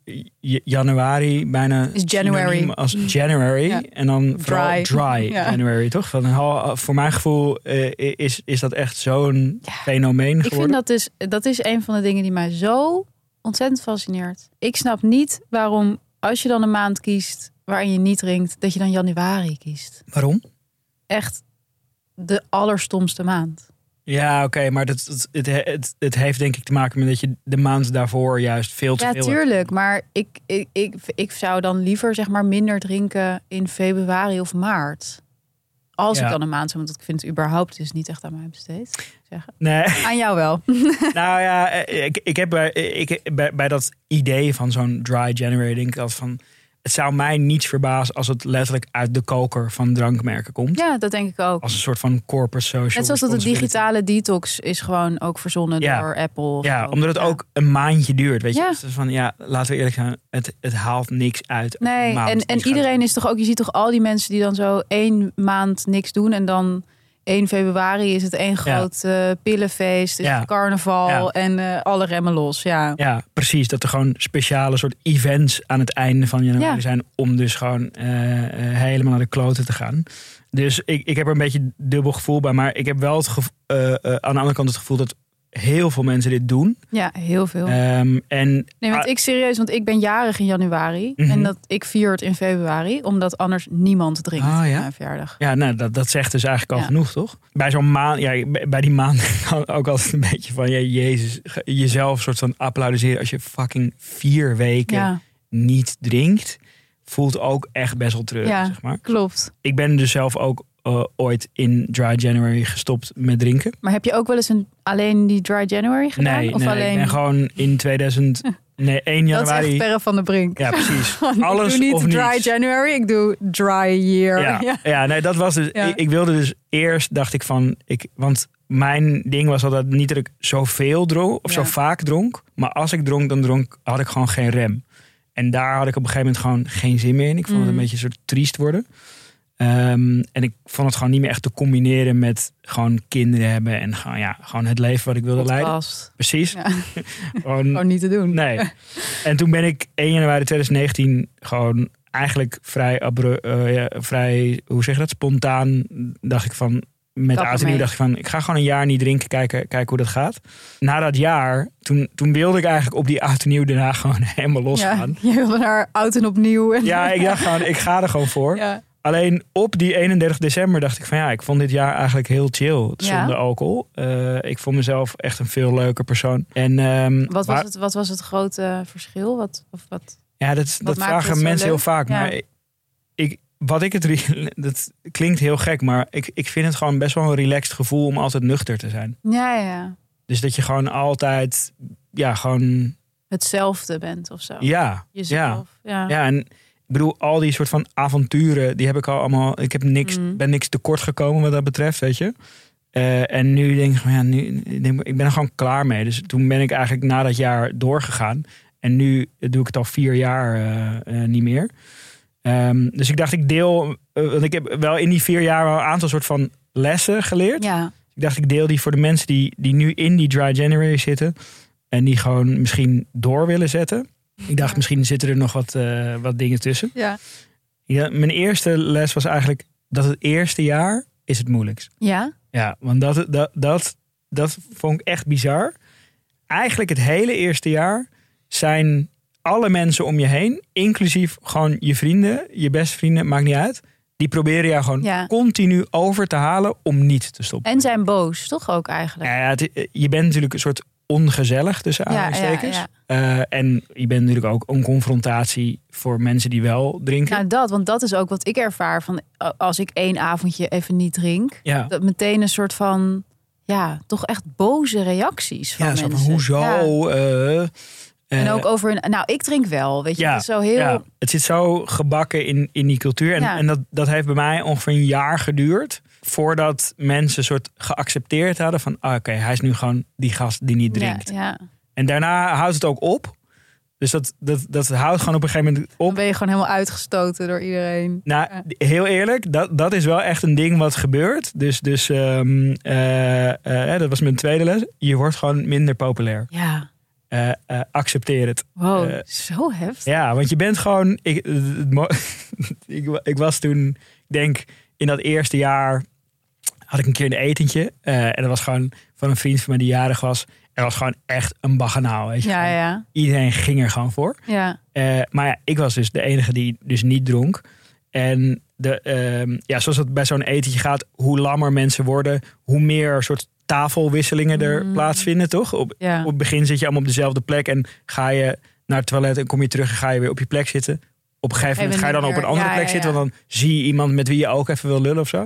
[0.63, 2.69] januari bijna Is January.
[2.69, 3.67] als January.
[3.67, 3.81] Ja.
[3.81, 4.83] En dan vooral Dry.
[4.83, 5.49] dry, Ja.
[5.49, 6.09] January, toch?
[6.09, 9.71] Van, voor mijn gevoel eh, is, is dat echt zo'n Ja.
[9.71, 10.75] fenomeen Ik vind geworden.
[10.75, 13.05] dat dus, dat is een van de dingen die mij zo
[13.41, 14.49] ontzettend fascineert.
[14.59, 18.73] Ik snap niet waarom, als je dan een maand kiest waarin je niet drinkt, dat
[18.73, 20.03] je dan januari kiest.
[20.05, 20.41] Waarom?
[21.05, 21.43] Echt
[22.13, 23.69] de allerstomste maand.
[24.03, 27.19] Ja, oké, maar dat, het, het, het, het heeft denk ik te maken met dat
[27.19, 29.35] je de maand daarvoor juist veel te Ja, veel hebt.
[29.37, 29.69] tuurlijk.
[29.69, 34.53] Maar ik, ik, ik, ik zou dan liever zeg maar minder drinken in februari of
[34.53, 35.21] maart.
[35.95, 36.25] Als Ja.
[36.25, 38.47] ik dan een maand zou, want ik vind het überhaupt dus niet echt aan mij
[38.49, 39.13] besteed.
[39.29, 39.53] Zeggen.
[39.57, 40.61] Nee, Aan jou wel.
[41.13, 45.31] nou ja, eh, ik, ik heb bij, ik, bij, bij dat idee van zo'n dry
[45.33, 46.39] January denk ik altijd van...
[46.85, 50.77] Het zou mij niets verbazen als het letterlijk uit de koker van drankmerken komt.
[50.79, 51.61] Ja, dat denk ik ook.
[51.63, 55.39] Als een soort van corporate social Net zoals dat de digitale detox is gewoon ook
[55.39, 55.99] verzonnen Ja.
[56.01, 56.59] door Apple.
[56.61, 56.89] Ja, zo.
[56.89, 57.23] omdat het Ja.
[57.23, 58.41] ook een maandje duurt.
[58.41, 58.69] Weet je, Ja.
[58.69, 61.79] Dus van ja, laten we eerlijk zijn, het, het haalt niks uit.
[61.79, 64.55] Nee, en, en iedereen is toch ook, je ziet toch al die mensen die dan
[64.55, 66.83] zo één maand niks doen en dan
[67.25, 70.45] 1 februari is het één groot eh, pillenfeest, is Ja.
[70.45, 71.27] carnaval Ja.
[71.41, 72.61] en eh, alle remmen los.
[72.61, 72.93] Ja.
[72.95, 73.67] Ja, precies.
[73.67, 76.81] Dat er gewoon speciale soort events aan het einde van januari Ja.
[76.81, 77.03] zijn.
[77.15, 78.05] Om dus gewoon eh,
[78.77, 80.03] helemaal naar de kloten te gaan.
[80.49, 82.53] Dus ik, ik heb er een beetje dubbel gevoel bij.
[82.53, 85.15] Maar ik heb wel het gevo- aan de andere kant het gevoel dat
[85.59, 86.77] heel veel mensen dit doen.
[86.89, 87.67] ja, heel veel.
[87.67, 91.29] Ehm, en Nee, want ik serieus, want ik ben jarig in januari Mhm.
[91.31, 94.79] en dat ik vier het in februari, omdat anders niemand drinkt Ah, ja?
[94.79, 95.35] mijn verjaardag.
[95.37, 96.85] ja, nou, dat, dat zegt dus eigenlijk al Ja.
[96.85, 97.37] genoeg, toch?
[97.51, 99.21] Bij zo'n maand, ja, bij die maand
[99.65, 104.57] ook altijd een beetje van, ja, jezus, jezelf soort van applaudisseren als je fucking vier
[104.57, 106.57] weken Ja, niet drinkt.
[107.05, 108.65] Voelt ook echt best wel treurig, Ja.
[108.65, 108.97] zeg maar.
[109.01, 109.51] klopt.
[109.61, 113.71] Ik ben dus zelf ook eh, ooit in Dry January gestopt met drinken.
[113.79, 116.39] Maar heb je ook wel eens een, alleen die dry January gedaan?
[116.39, 116.91] Nee, of nee alleen...
[116.91, 118.41] ik ben gewoon in 2000...
[118.77, 119.77] Nee, 1 Dat is echt januari...
[119.77, 120.57] Perre van de Brink.
[120.57, 121.17] Ja, precies.
[121.37, 122.43] ik Alles doe niet of dry niets.
[122.45, 124.41] January, ik doe dry year.
[124.41, 124.77] Ja, Ja.
[124.83, 125.05] ja.
[125.05, 125.69] nee, dat was dus...
[125.71, 125.85] Ja.
[125.85, 127.75] Ik, ik wilde dus eerst, dacht ik van...
[127.85, 131.63] Ik, want mijn ding was altijd niet dat ik zoveel dronk of Ja.
[131.63, 132.43] zo vaak dronk.
[132.55, 134.83] Maar als ik dronk, dan dronk, had ik gewoon geen rem.
[135.33, 137.37] En daar had ik op een gegeven moment gewoon geen zin meer in.
[137.37, 137.73] Ik vond het Mm.
[137.73, 138.85] een beetje een soort triest worden.
[139.57, 143.79] Ehm, en ik vond het gewoon niet meer echt te combineren met gewoon kinderen hebben.
[143.79, 145.67] En gewoon, ja, gewoon het leven wat ik wilde leiden.
[145.67, 146.11] Podcast.
[146.15, 146.51] Precies.
[146.51, 146.65] Ja.
[147.41, 148.33] Gewoon, Gewoon niet te doen.
[148.33, 148.59] Nee.
[149.23, 154.83] En toen ben ik 1 januari 2019 gewoon eigenlijk vrij, abru- eh, ja, vrij hoe
[154.83, 155.83] zeg je dat, spontaan
[156.21, 158.85] dacht ik van, met oud en nieuw dacht ik van, ik ga gewoon een jaar
[158.85, 160.39] niet drinken, kijken, kijken hoe dat gaat.
[160.79, 164.17] Na dat jaar, toen, toen wilde ik eigenlijk op die oud en nieuw daarna gewoon
[164.21, 165.17] helemaal Ja, losgaan.
[165.21, 166.73] je wilde naar oud en opnieuw.
[166.73, 168.55] En Ja, ik dacht gewoon, ik ga er gewoon voor.
[168.57, 168.81] Ja.
[169.05, 172.47] Alleen op die 31 december dacht ik van ja, ik vond dit jaar eigenlijk heel
[172.51, 173.17] chill Ja.
[173.17, 173.87] zonder alcohol.
[173.91, 176.45] Eh, ik vond mezelf echt een veel leuker persoon.
[176.53, 179.37] En ehm, Wat, was het, wat was het grote verschil?
[179.37, 180.19] Wat, of wat?
[180.37, 182.09] Ja, dat, dat vragen mensen heel vaak.
[182.09, 182.19] Ja.
[182.19, 182.41] Maar
[183.15, 184.25] ik, wat ik het,
[184.65, 188.05] dat klinkt heel gek, maar ik, ik vind het gewoon best wel een relaxed gevoel
[188.05, 189.17] om altijd nuchter te zijn.
[189.21, 189.95] Ja, ja, ja.
[190.25, 191.73] Dus dat je gewoon altijd,
[192.11, 192.93] ja, gewoon, Het
[193.27, 194.55] hetzelfde bent of zo.
[194.59, 195.79] Ja, Jezelf.
[195.83, 196.07] Ja.
[196.07, 196.47] ja, en
[196.87, 199.61] ik bedoel, al die soort van avonturen, die heb ik al allemaal.
[199.61, 200.37] Ik heb niks, Mm.
[200.37, 202.33] ben niks tekort gekomen wat dat betreft, weet je.
[202.91, 206.03] Eh, en nu denk ik, ja, nu, ik denk, ik ben er gewoon klaar mee.
[206.03, 208.41] Dus toen ben ik eigenlijk na dat jaar doorgegaan.
[208.79, 211.69] En nu doe ik het al vier jaar eh, eh, niet meer.
[212.41, 215.73] Ehm, dus ik dacht, ik deel, want ik heb wel in die vier jaar wel
[215.73, 217.63] een aantal soort van lessen geleerd.
[217.63, 217.91] ja.
[218.15, 220.97] Ik dacht, ik deel die voor de mensen die, die nu in die dry January
[220.97, 221.33] zitten.
[221.89, 224.07] En die gewoon misschien door willen zetten.
[224.47, 226.91] Ik dacht, misschien zitten er nog wat, eh, wat dingen tussen.
[226.93, 227.17] Ja.
[227.83, 231.89] Ja, mijn eerste les was eigenlijk dat het eerste jaar is het moeilijkst.
[231.97, 232.33] Ja?
[232.51, 233.95] Ja, want dat, dat, dat,
[234.29, 235.73] dat vond ik echt bizar.
[236.47, 238.09] Eigenlijk het hele eerste jaar
[238.47, 239.09] zijn
[239.41, 243.81] alle mensen om je heen, inclusief gewoon je vrienden, je beste vrienden, maakt niet uit.
[244.15, 245.27] Die proberen jou gewoon Ja.
[245.27, 247.71] continu over te halen om niet te stoppen.
[247.71, 249.29] En zijn boos, toch ook eigenlijk?
[249.29, 252.77] Ja, ja, het- je bent natuurlijk een soort ongezellig tussen Ja, ja, aanhalingstekens.
[252.77, 252.87] ja.
[253.05, 257.33] Eh, en je bent natuurlijk ook een confrontatie voor mensen die wel drinken.
[257.35, 260.67] Nou, dat, want dat is ook wat ik ervaar van eh, als ik één avondje
[260.67, 263.23] even niet drink, ja, dat meteen een soort van,
[263.65, 266.31] ja, toch echt boze reacties van ja zo van mensen.
[266.31, 267.07] hoezo?
[267.09, 267.67] Eh,
[268.27, 270.77] En ook over, nou, ik drink wel, weet je, Ja, is zo heel.
[270.77, 273.35] ja, het zit zo gebakken in, in die cultuur.
[273.35, 276.01] En, en dat, dat heeft bij mij ongeveer een jaar geduurd.
[276.27, 278.97] Voordat mensen soort geaccepteerd hadden van...
[278.99, 281.29] ah, oké, hij is nu gewoon die gast die niet drinkt.
[281.29, 281.59] Ja, ja.
[281.93, 283.33] En daarna houdt het ook op.
[283.97, 286.15] Dus dat, dat, dat houdt gewoon op een gegeven moment Dan op.
[286.15, 288.21] ben je gewoon helemaal uitgestoten door iedereen.
[288.23, 288.63] Nou, Ja.
[288.87, 291.59] heel eerlijk, dat, dat is wel echt een ding wat gebeurt.
[291.59, 294.85] Dus, dus ehm, eh, eh, dat was mijn tweede les.
[294.97, 296.45] Je wordt gewoon minder populair.
[296.49, 296.89] Ja,
[297.27, 297.51] Eh,
[297.91, 298.63] accepteer het.
[298.73, 300.03] wow, zo heftig.
[300.13, 301.19] Ja, want je bent gewoon.
[301.21, 301.47] Ik,
[302.85, 304.63] ik, ik was toen, ik denk
[304.97, 306.03] in dat eerste jaar,
[306.85, 307.91] had ik een keer een etentje.
[308.01, 310.45] eh, en dat was gewoon van een vriend van mij die jarig was.
[310.73, 312.27] Er was gewoon echt een baganaal.
[312.27, 312.49] Weet je.
[312.49, 314.35] Ja, Gewoon ja, Iedereen ging er gewoon voor.
[314.45, 314.79] ja.
[314.91, 317.61] Eh, maar ja, ik was dus de enige die dus niet dronk.
[318.09, 322.79] En de, ehm, ja, zoals het bij zo'n etentje gaat, hoe lammer mensen worden, hoe
[322.79, 324.93] meer soort tafelwisselingen er Mm.
[324.93, 325.73] plaatsvinden, toch?
[325.73, 326.19] Op, ja.
[326.19, 329.37] op het begin zit je allemaal op dezelfde plek en ga je naar het toilet
[329.37, 331.01] en kom je terug en ga je weer op je plek zitten.
[331.39, 333.77] Op een gegeven moment ga je dan op een andere plek zitten, want dan zie
[333.77, 335.45] je iemand met wie je ook even wil lullen of zo.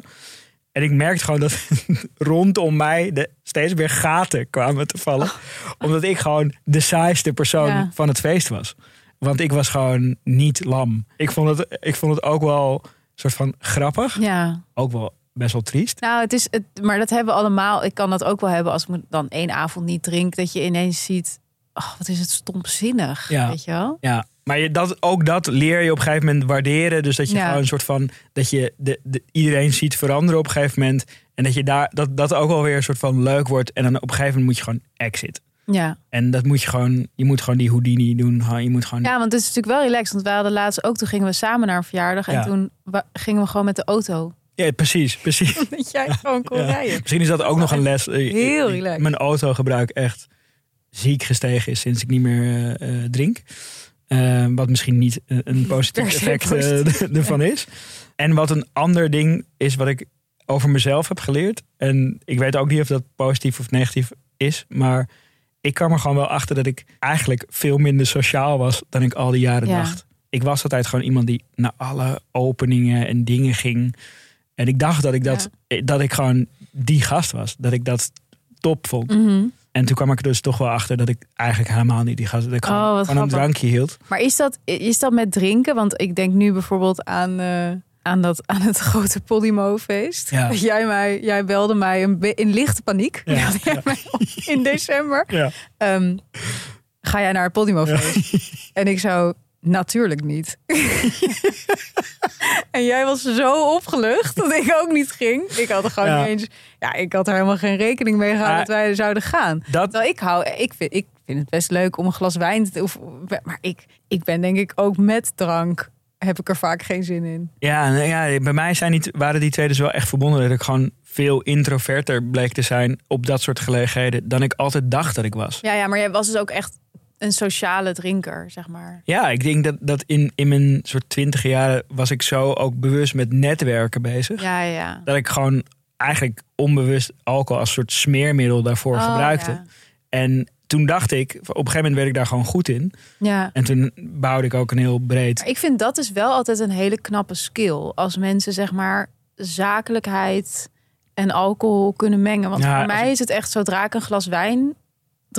[0.79, 1.67] En ik merkte gewoon dat
[2.17, 5.29] rondom mij de, steeds weer gaten kwamen te vallen.
[5.77, 7.89] Omdat ik gewoon de saaiste persoon Ja.
[7.93, 8.75] van het feest was.
[9.17, 11.05] Want ik was gewoon niet lam.
[11.17, 12.81] Ik vond het, ik vond het ook wel
[13.15, 14.19] soort van grappig.
[14.19, 14.61] ja.
[14.73, 15.99] Ook wel best wel triest.
[16.01, 17.83] Nou, het is het, maar dat hebben we allemaal.
[17.83, 20.63] Ik kan dat ook wel hebben als ik dan één avond niet drink, dat je
[20.63, 21.39] ineens ziet,
[21.73, 23.49] ach, wat is het stomzinnig, Ja.
[23.49, 23.97] weet je wel?
[23.99, 27.03] Ja, maar je, dat, ook dat leer je op een gegeven moment waarderen.
[27.03, 27.45] Dus dat je Ja.
[27.45, 31.03] gewoon een soort van dat je de, de, iedereen ziet veranderen op een gegeven moment.
[31.35, 33.73] En dat je daar dat, dat ook wel weer een soort van leuk wordt.
[33.73, 35.41] En dan op een gegeven moment moet je gewoon exit.
[35.65, 35.97] Ja.
[36.09, 38.43] En dat moet je gewoon, je moet gewoon die Houdini doen.
[38.61, 39.03] Je moet gewoon.
[39.03, 40.13] ja, want het is natuurlijk wel relaxed.
[40.13, 42.43] Want we hadden laatst ook, toen gingen we samen naar een verjaardag en Ja.
[42.43, 42.69] toen
[43.13, 44.33] gingen we gewoon met de auto.
[44.55, 45.53] Ja, precies, precies.
[45.69, 46.65] Dat jij gewoon kon Ja.
[46.65, 46.99] rijden.
[46.99, 48.05] Misschien is dat ook nog een les.
[48.05, 49.01] Heel relaxed.
[49.01, 50.27] Mijn autogebruik echt
[50.89, 53.41] ziek gestegen is sinds ik niet meer eh, eh, drink.
[54.09, 57.67] Eh, wat misschien niet een, een positief effect eh, ervan is.
[58.15, 60.05] En wat een ander ding is wat ik
[60.45, 61.61] over mezelf heb geleerd.
[61.77, 64.65] En ik weet ook niet of dat positief of negatief is.
[64.67, 65.09] Maar
[65.61, 69.13] ik kwam er gewoon wel achter dat ik eigenlijk veel minder sociaal was dan ik
[69.13, 69.77] al die jaren Ja.
[69.81, 70.05] dacht.
[70.29, 73.95] Ik was altijd gewoon iemand die naar alle openingen en dingen ging.
[74.55, 75.49] En ik dacht dat ik, dat,
[75.83, 77.55] dat ik gewoon die gast was.
[77.57, 78.11] Dat ik dat
[78.59, 79.09] top vond.
[79.09, 79.43] Mhm.
[79.71, 82.25] En toen kwam ik er dus toch wel achter dat ik eigenlijk helemaal niet die
[82.25, 83.97] gast dat ik Oh, een drankje hield.
[84.07, 85.75] Maar is dat, is dat met drinken?
[85.75, 90.29] Want ik denk nu bijvoorbeeld aan, eh, aan, dat, aan het grote Polymo-feest.
[90.29, 90.51] Ja.
[90.69, 93.21] Jij, mij, jij belde mij een in lichte paniek.
[93.25, 93.51] Ja,
[94.53, 95.51] in december.
[95.77, 96.17] Ehm,
[97.01, 98.71] ga jij naar het Polymo-feest?
[98.73, 100.57] En ik zo, natuurlijk niet.
[102.71, 105.43] en jij was zo opgelucht dat ik ook niet ging.
[105.51, 106.19] Ik had er gewoon Ja.
[106.19, 106.47] niet eens...
[106.79, 109.63] Ja, ik had er helemaal geen rekening mee gehouden Maar- dat wij zouden gaan.
[109.71, 112.71] Dat, Terwijl ik hou, ik vind, ik vind het best leuk om een glas wijn
[112.71, 112.83] te...
[112.83, 112.99] Of,
[113.43, 117.23] maar ik, ik ben denk ik ook met drank, heb ik er vaak geen zin
[117.23, 117.51] in.
[117.59, 120.41] ja, nou ja, bij mij zijn die, waren die twee dus wel echt verbonden.
[120.41, 124.91] Dat ik gewoon veel introverter bleek te zijn op dat soort gelegenheden dan ik altijd
[124.91, 125.59] dacht dat ik was.
[125.61, 126.77] Ja, ja, maar jij was dus ook echt
[127.19, 129.01] een sociale drinker, zeg maar.
[129.03, 132.79] Ja, ik denk dat, dat in, in mijn soort twintig jaren was ik zo ook
[132.79, 134.41] bewust met netwerken bezig.
[134.41, 135.01] Ja, ja.
[135.03, 135.63] Dat ik gewoon
[135.97, 139.51] eigenlijk onbewust alcohol als soort smeermiddel daarvoor Oh, gebruikte.
[139.51, 139.63] ja.
[140.09, 142.91] En toen dacht ik, op een gegeven moment werd ik daar gewoon goed in.
[143.19, 143.49] Ja.
[143.53, 145.39] En toen bouwde ik ook een heel breed.
[145.39, 147.91] Maar ik vind dat is wel altijd een hele knappe skill.
[147.95, 150.69] Als mensen zeg maar zakelijkheid
[151.13, 152.49] en alcohol kunnen mengen.
[152.49, 154.73] Want Ja, voor mij is het echt zodra ik een glas wijn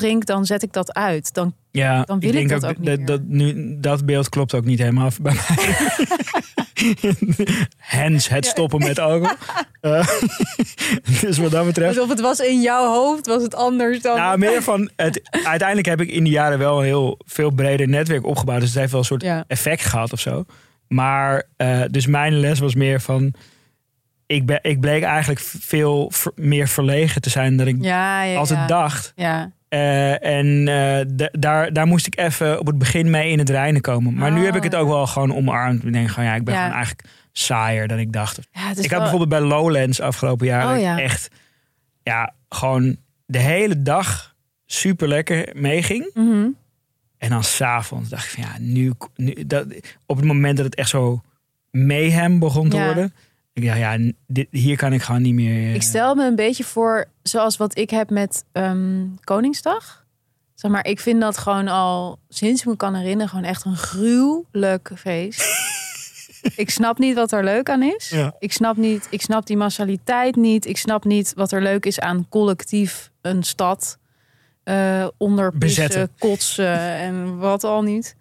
[0.01, 1.35] drink, dan zet ik dat uit.
[1.35, 3.07] Dan, Ja, Dan wil ik denk dat ook, ook niet dat, meer.
[3.07, 5.75] dat, nu, dat beeld klopt ook niet helemaal bij mij.
[7.77, 9.37] Hens, het stoppen met alcohol.
[9.81, 10.07] Eh,
[11.21, 11.89] dus wat dat betreft.
[11.97, 14.17] alsof het was in jouw hoofd, was het anders dan.
[14.17, 15.21] Nou, meer van het.
[15.45, 18.61] Uiteindelijk heb ik in die jaren wel een heel veel breder netwerk opgebouwd.
[18.61, 19.45] Dus het heeft wel een soort Ja.
[19.47, 20.45] effect gehad of zo.
[20.89, 23.35] Maar eh, dus mijn les was meer van.
[24.27, 28.39] Ik, ben, ik bleek eigenlijk veel ver- meer verlegen te zijn dan ik ja, ja,
[28.39, 28.67] altijd ja.
[28.67, 29.13] dacht.
[29.17, 29.51] Ja.
[29.71, 33.51] Eh, en eh, da- daar, daar moest ik even op het begin mee in het
[33.51, 34.15] reinen komen.
[34.15, 35.85] Maar nu Oh, heb ik het ook wel gewoon omarmd.
[35.85, 36.61] Ik denk gewoon, ja, ik ben Ja.
[36.61, 38.37] gewoon eigenlijk saaier dan ik dacht.
[38.53, 40.99] Ja, ik wel- heb bijvoorbeeld bij Lowlands afgelopen jaar Oh, ja.
[41.01, 41.29] echt,
[42.03, 44.35] ja, gewoon de hele dag
[44.67, 46.11] super lekker meeging.
[46.15, 46.47] Mhm.
[47.19, 49.67] En dan s'avonds dacht ik van ja, nu, nu dat,
[50.07, 51.21] op het moment dat het echt zo
[51.71, 53.15] mayhem begon te worden.
[53.63, 55.51] Ik dacht, ja, dit, hier kan ik gewoon niet meer.
[55.69, 60.05] eh, Ik stel me een beetje voor, zoals wat ik heb met ehm, Koningsdag.
[60.55, 63.77] Zeg maar, ik vind dat gewoon al sinds ik me kan herinneren, gewoon echt een
[63.77, 65.43] gruwelijk feest.
[66.57, 68.09] ik snap niet wat er leuk aan is.
[68.09, 68.35] Ja.
[68.39, 70.67] Ik snap niet, ik snap die massaliteit niet.
[70.67, 73.99] Ik snap niet wat er leuk is aan collectief een stad
[74.65, 76.11] eh onder Bezetten.
[76.19, 78.17] kotsen en wat al niet.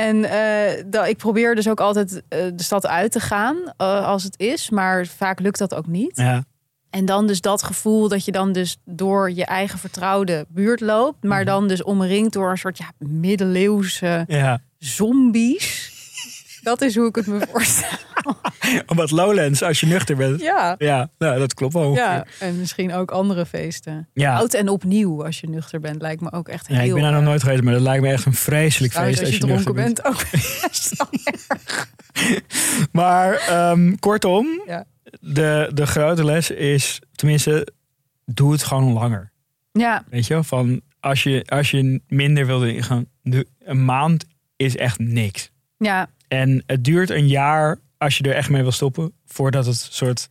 [0.00, 4.06] En eh, dat, ik probeer dus ook altijd eh, de stad uit te gaan eh,
[4.06, 6.16] als het is, maar vaak lukt dat ook niet.
[6.16, 6.44] Ja,
[6.90, 11.22] En dan dus dat gevoel dat je dan dus door je eigen vertrouwde buurt loopt,
[11.22, 14.60] maar dan dus omringd door een soort ja, middeleeuwse ja.
[14.78, 15.89] zombies.
[16.62, 17.98] Dat is hoe ik het me voorstel.
[18.86, 20.40] Omdat Lowlands, als je nuchter bent.
[20.40, 20.74] Ja.
[20.78, 21.82] Ja, nou, dat klopt wel.
[21.82, 22.04] ongeveer.
[22.04, 24.08] Ja, en misschien ook andere feesten.
[24.12, 24.36] Ja.
[24.36, 26.76] Oud en opnieuw als je nuchter bent, lijkt me ook echt heel...
[26.76, 29.20] Ja, ik ben daar nog nooit geweest, maar dat lijkt me echt een vreselijk feest
[29.20, 31.88] als je nuchter dronken bent, ook best wel erg.
[32.92, 34.84] Maar ehm, kortom, Ja.
[35.20, 37.66] de, de grote les is, tenminste,
[38.24, 39.32] doe het gewoon langer.
[39.72, 40.42] Ja, Weet je wel?
[40.44, 44.24] Van als je, als je minder wil doen, gewoon, doe- een maand
[44.56, 45.50] is echt niks.
[45.76, 49.76] ja, En het duurt een jaar als je er echt mee wil stoppen, voordat het
[49.90, 50.28] soort,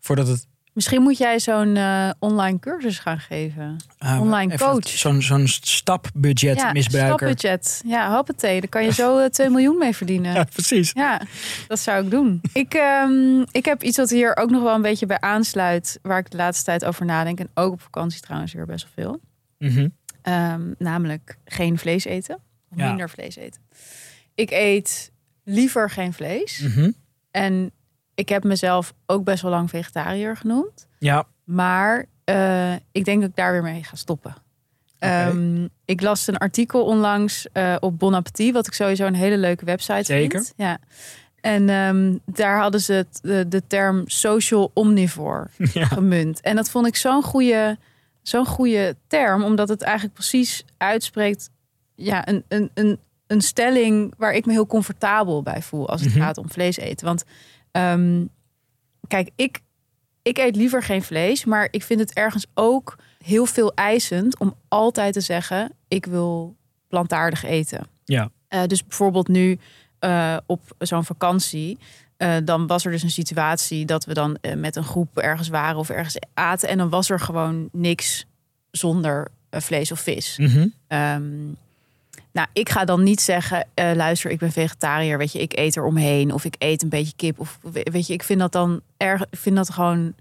[0.00, 3.76] voordat het misschien moet jij zo'n eh, online cursus gaan geven.
[3.98, 4.88] ah, Online coach.
[4.88, 7.14] Zo'n zo'n stapbudget ja, misbruiker.
[7.16, 7.82] stapbudget.
[7.86, 8.60] Ja, hoppatee.
[8.60, 10.32] Daar kan je zo eh, 2 miljoen mee verdienen.
[10.40, 10.90] Ja, precies.
[10.92, 11.20] Ja,
[11.68, 12.40] dat zou ik doen.
[12.52, 16.18] Ik, ehm, ik heb iets wat hier ook nog wel een beetje bij aansluit, waar
[16.18, 17.40] ik de laatste tijd over nadenk.
[17.40, 19.20] En ook op vakantie trouwens weer best wel veel.
[19.68, 19.88] Mhm.
[20.22, 22.34] Ehm, namelijk geen vlees eten.
[22.70, 22.86] Of Ja.
[22.88, 23.60] minder vlees eten.
[24.34, 25.10] Ik eet
[25.44, 26.58] liever geen vlees.
[26.58, 26.90] Mhm.
[27.30, 27.70] En
[28.14, 30.86] ik heb mezelf ook best wel lang vegetariër genoemd.
[30.98, 34.34] Ja, Maar eh, ik denk dat ik daar weer mee ga stoppen.
[34.98, 39.38] Ehm, ik las een artikel onlangs eh, op Bon Appetit, wat ik sowieso een hele
[39.38, 40.40] leuke website Zeker.
[40.40, 40.52] vind.
[40.56, 40.78] Ja.
[41.40, 45.84] En ehm, daar hadden ze het, de, de term social omnivore ja.
[45.84, 46.40] gemunt.
[46.40, 47.78] En dat vond ik zo'n goede,
[48.22, 51.50] zo'n goede term, omdat het eigenlijk precies uitspreekt
[51.94, 52.98] ja, een, een, een,
[53.30, 56.20] een stelling waar ik me heel comfortabel bij voel als het Mhm.
[56.20, 57.06] gaat om vlees eten.
[57.06, 57.24] Want
[57.70, 58.24] ehm,
[59.08, 59.60] kijk, ik,
[60.22, 64.54] ik eet liever geen vlees, maar ik vind het ergens ook heel veel eisend om
[64.68, 66.56] altijd te zeggen: ik wil
[66.88, 67.86] plantaardig eten.
[68.04, 68.30] Ja.
[68.48, 69.58] Eh, dus bijvoorbeeld nu
[69.98, 71.78] eh, op zo'n vakantie.
[72.16, 75.78] eh, dan was er dus een situatie dat we dan met een groep ergens waren
[75.78, 76.68] of ergens aten.
[76.68, 78.26] En dan was er gewoon niks
[78.70, 80.36] zonder vlees of vis.
[80.38, 80.66] Mhm.
[80.86, 81.22] Ehm,
[82.32, 85.76] nou, ik ga dan niet zeggen, eh, luister, ik ben vegetariër, weet je, ik eet
[85.76, 88.52] er omheen of ik eet een beetje kip of we- weet je, ik vind dat
[88.52, 90.14] dan erg, ik vind dat gewoon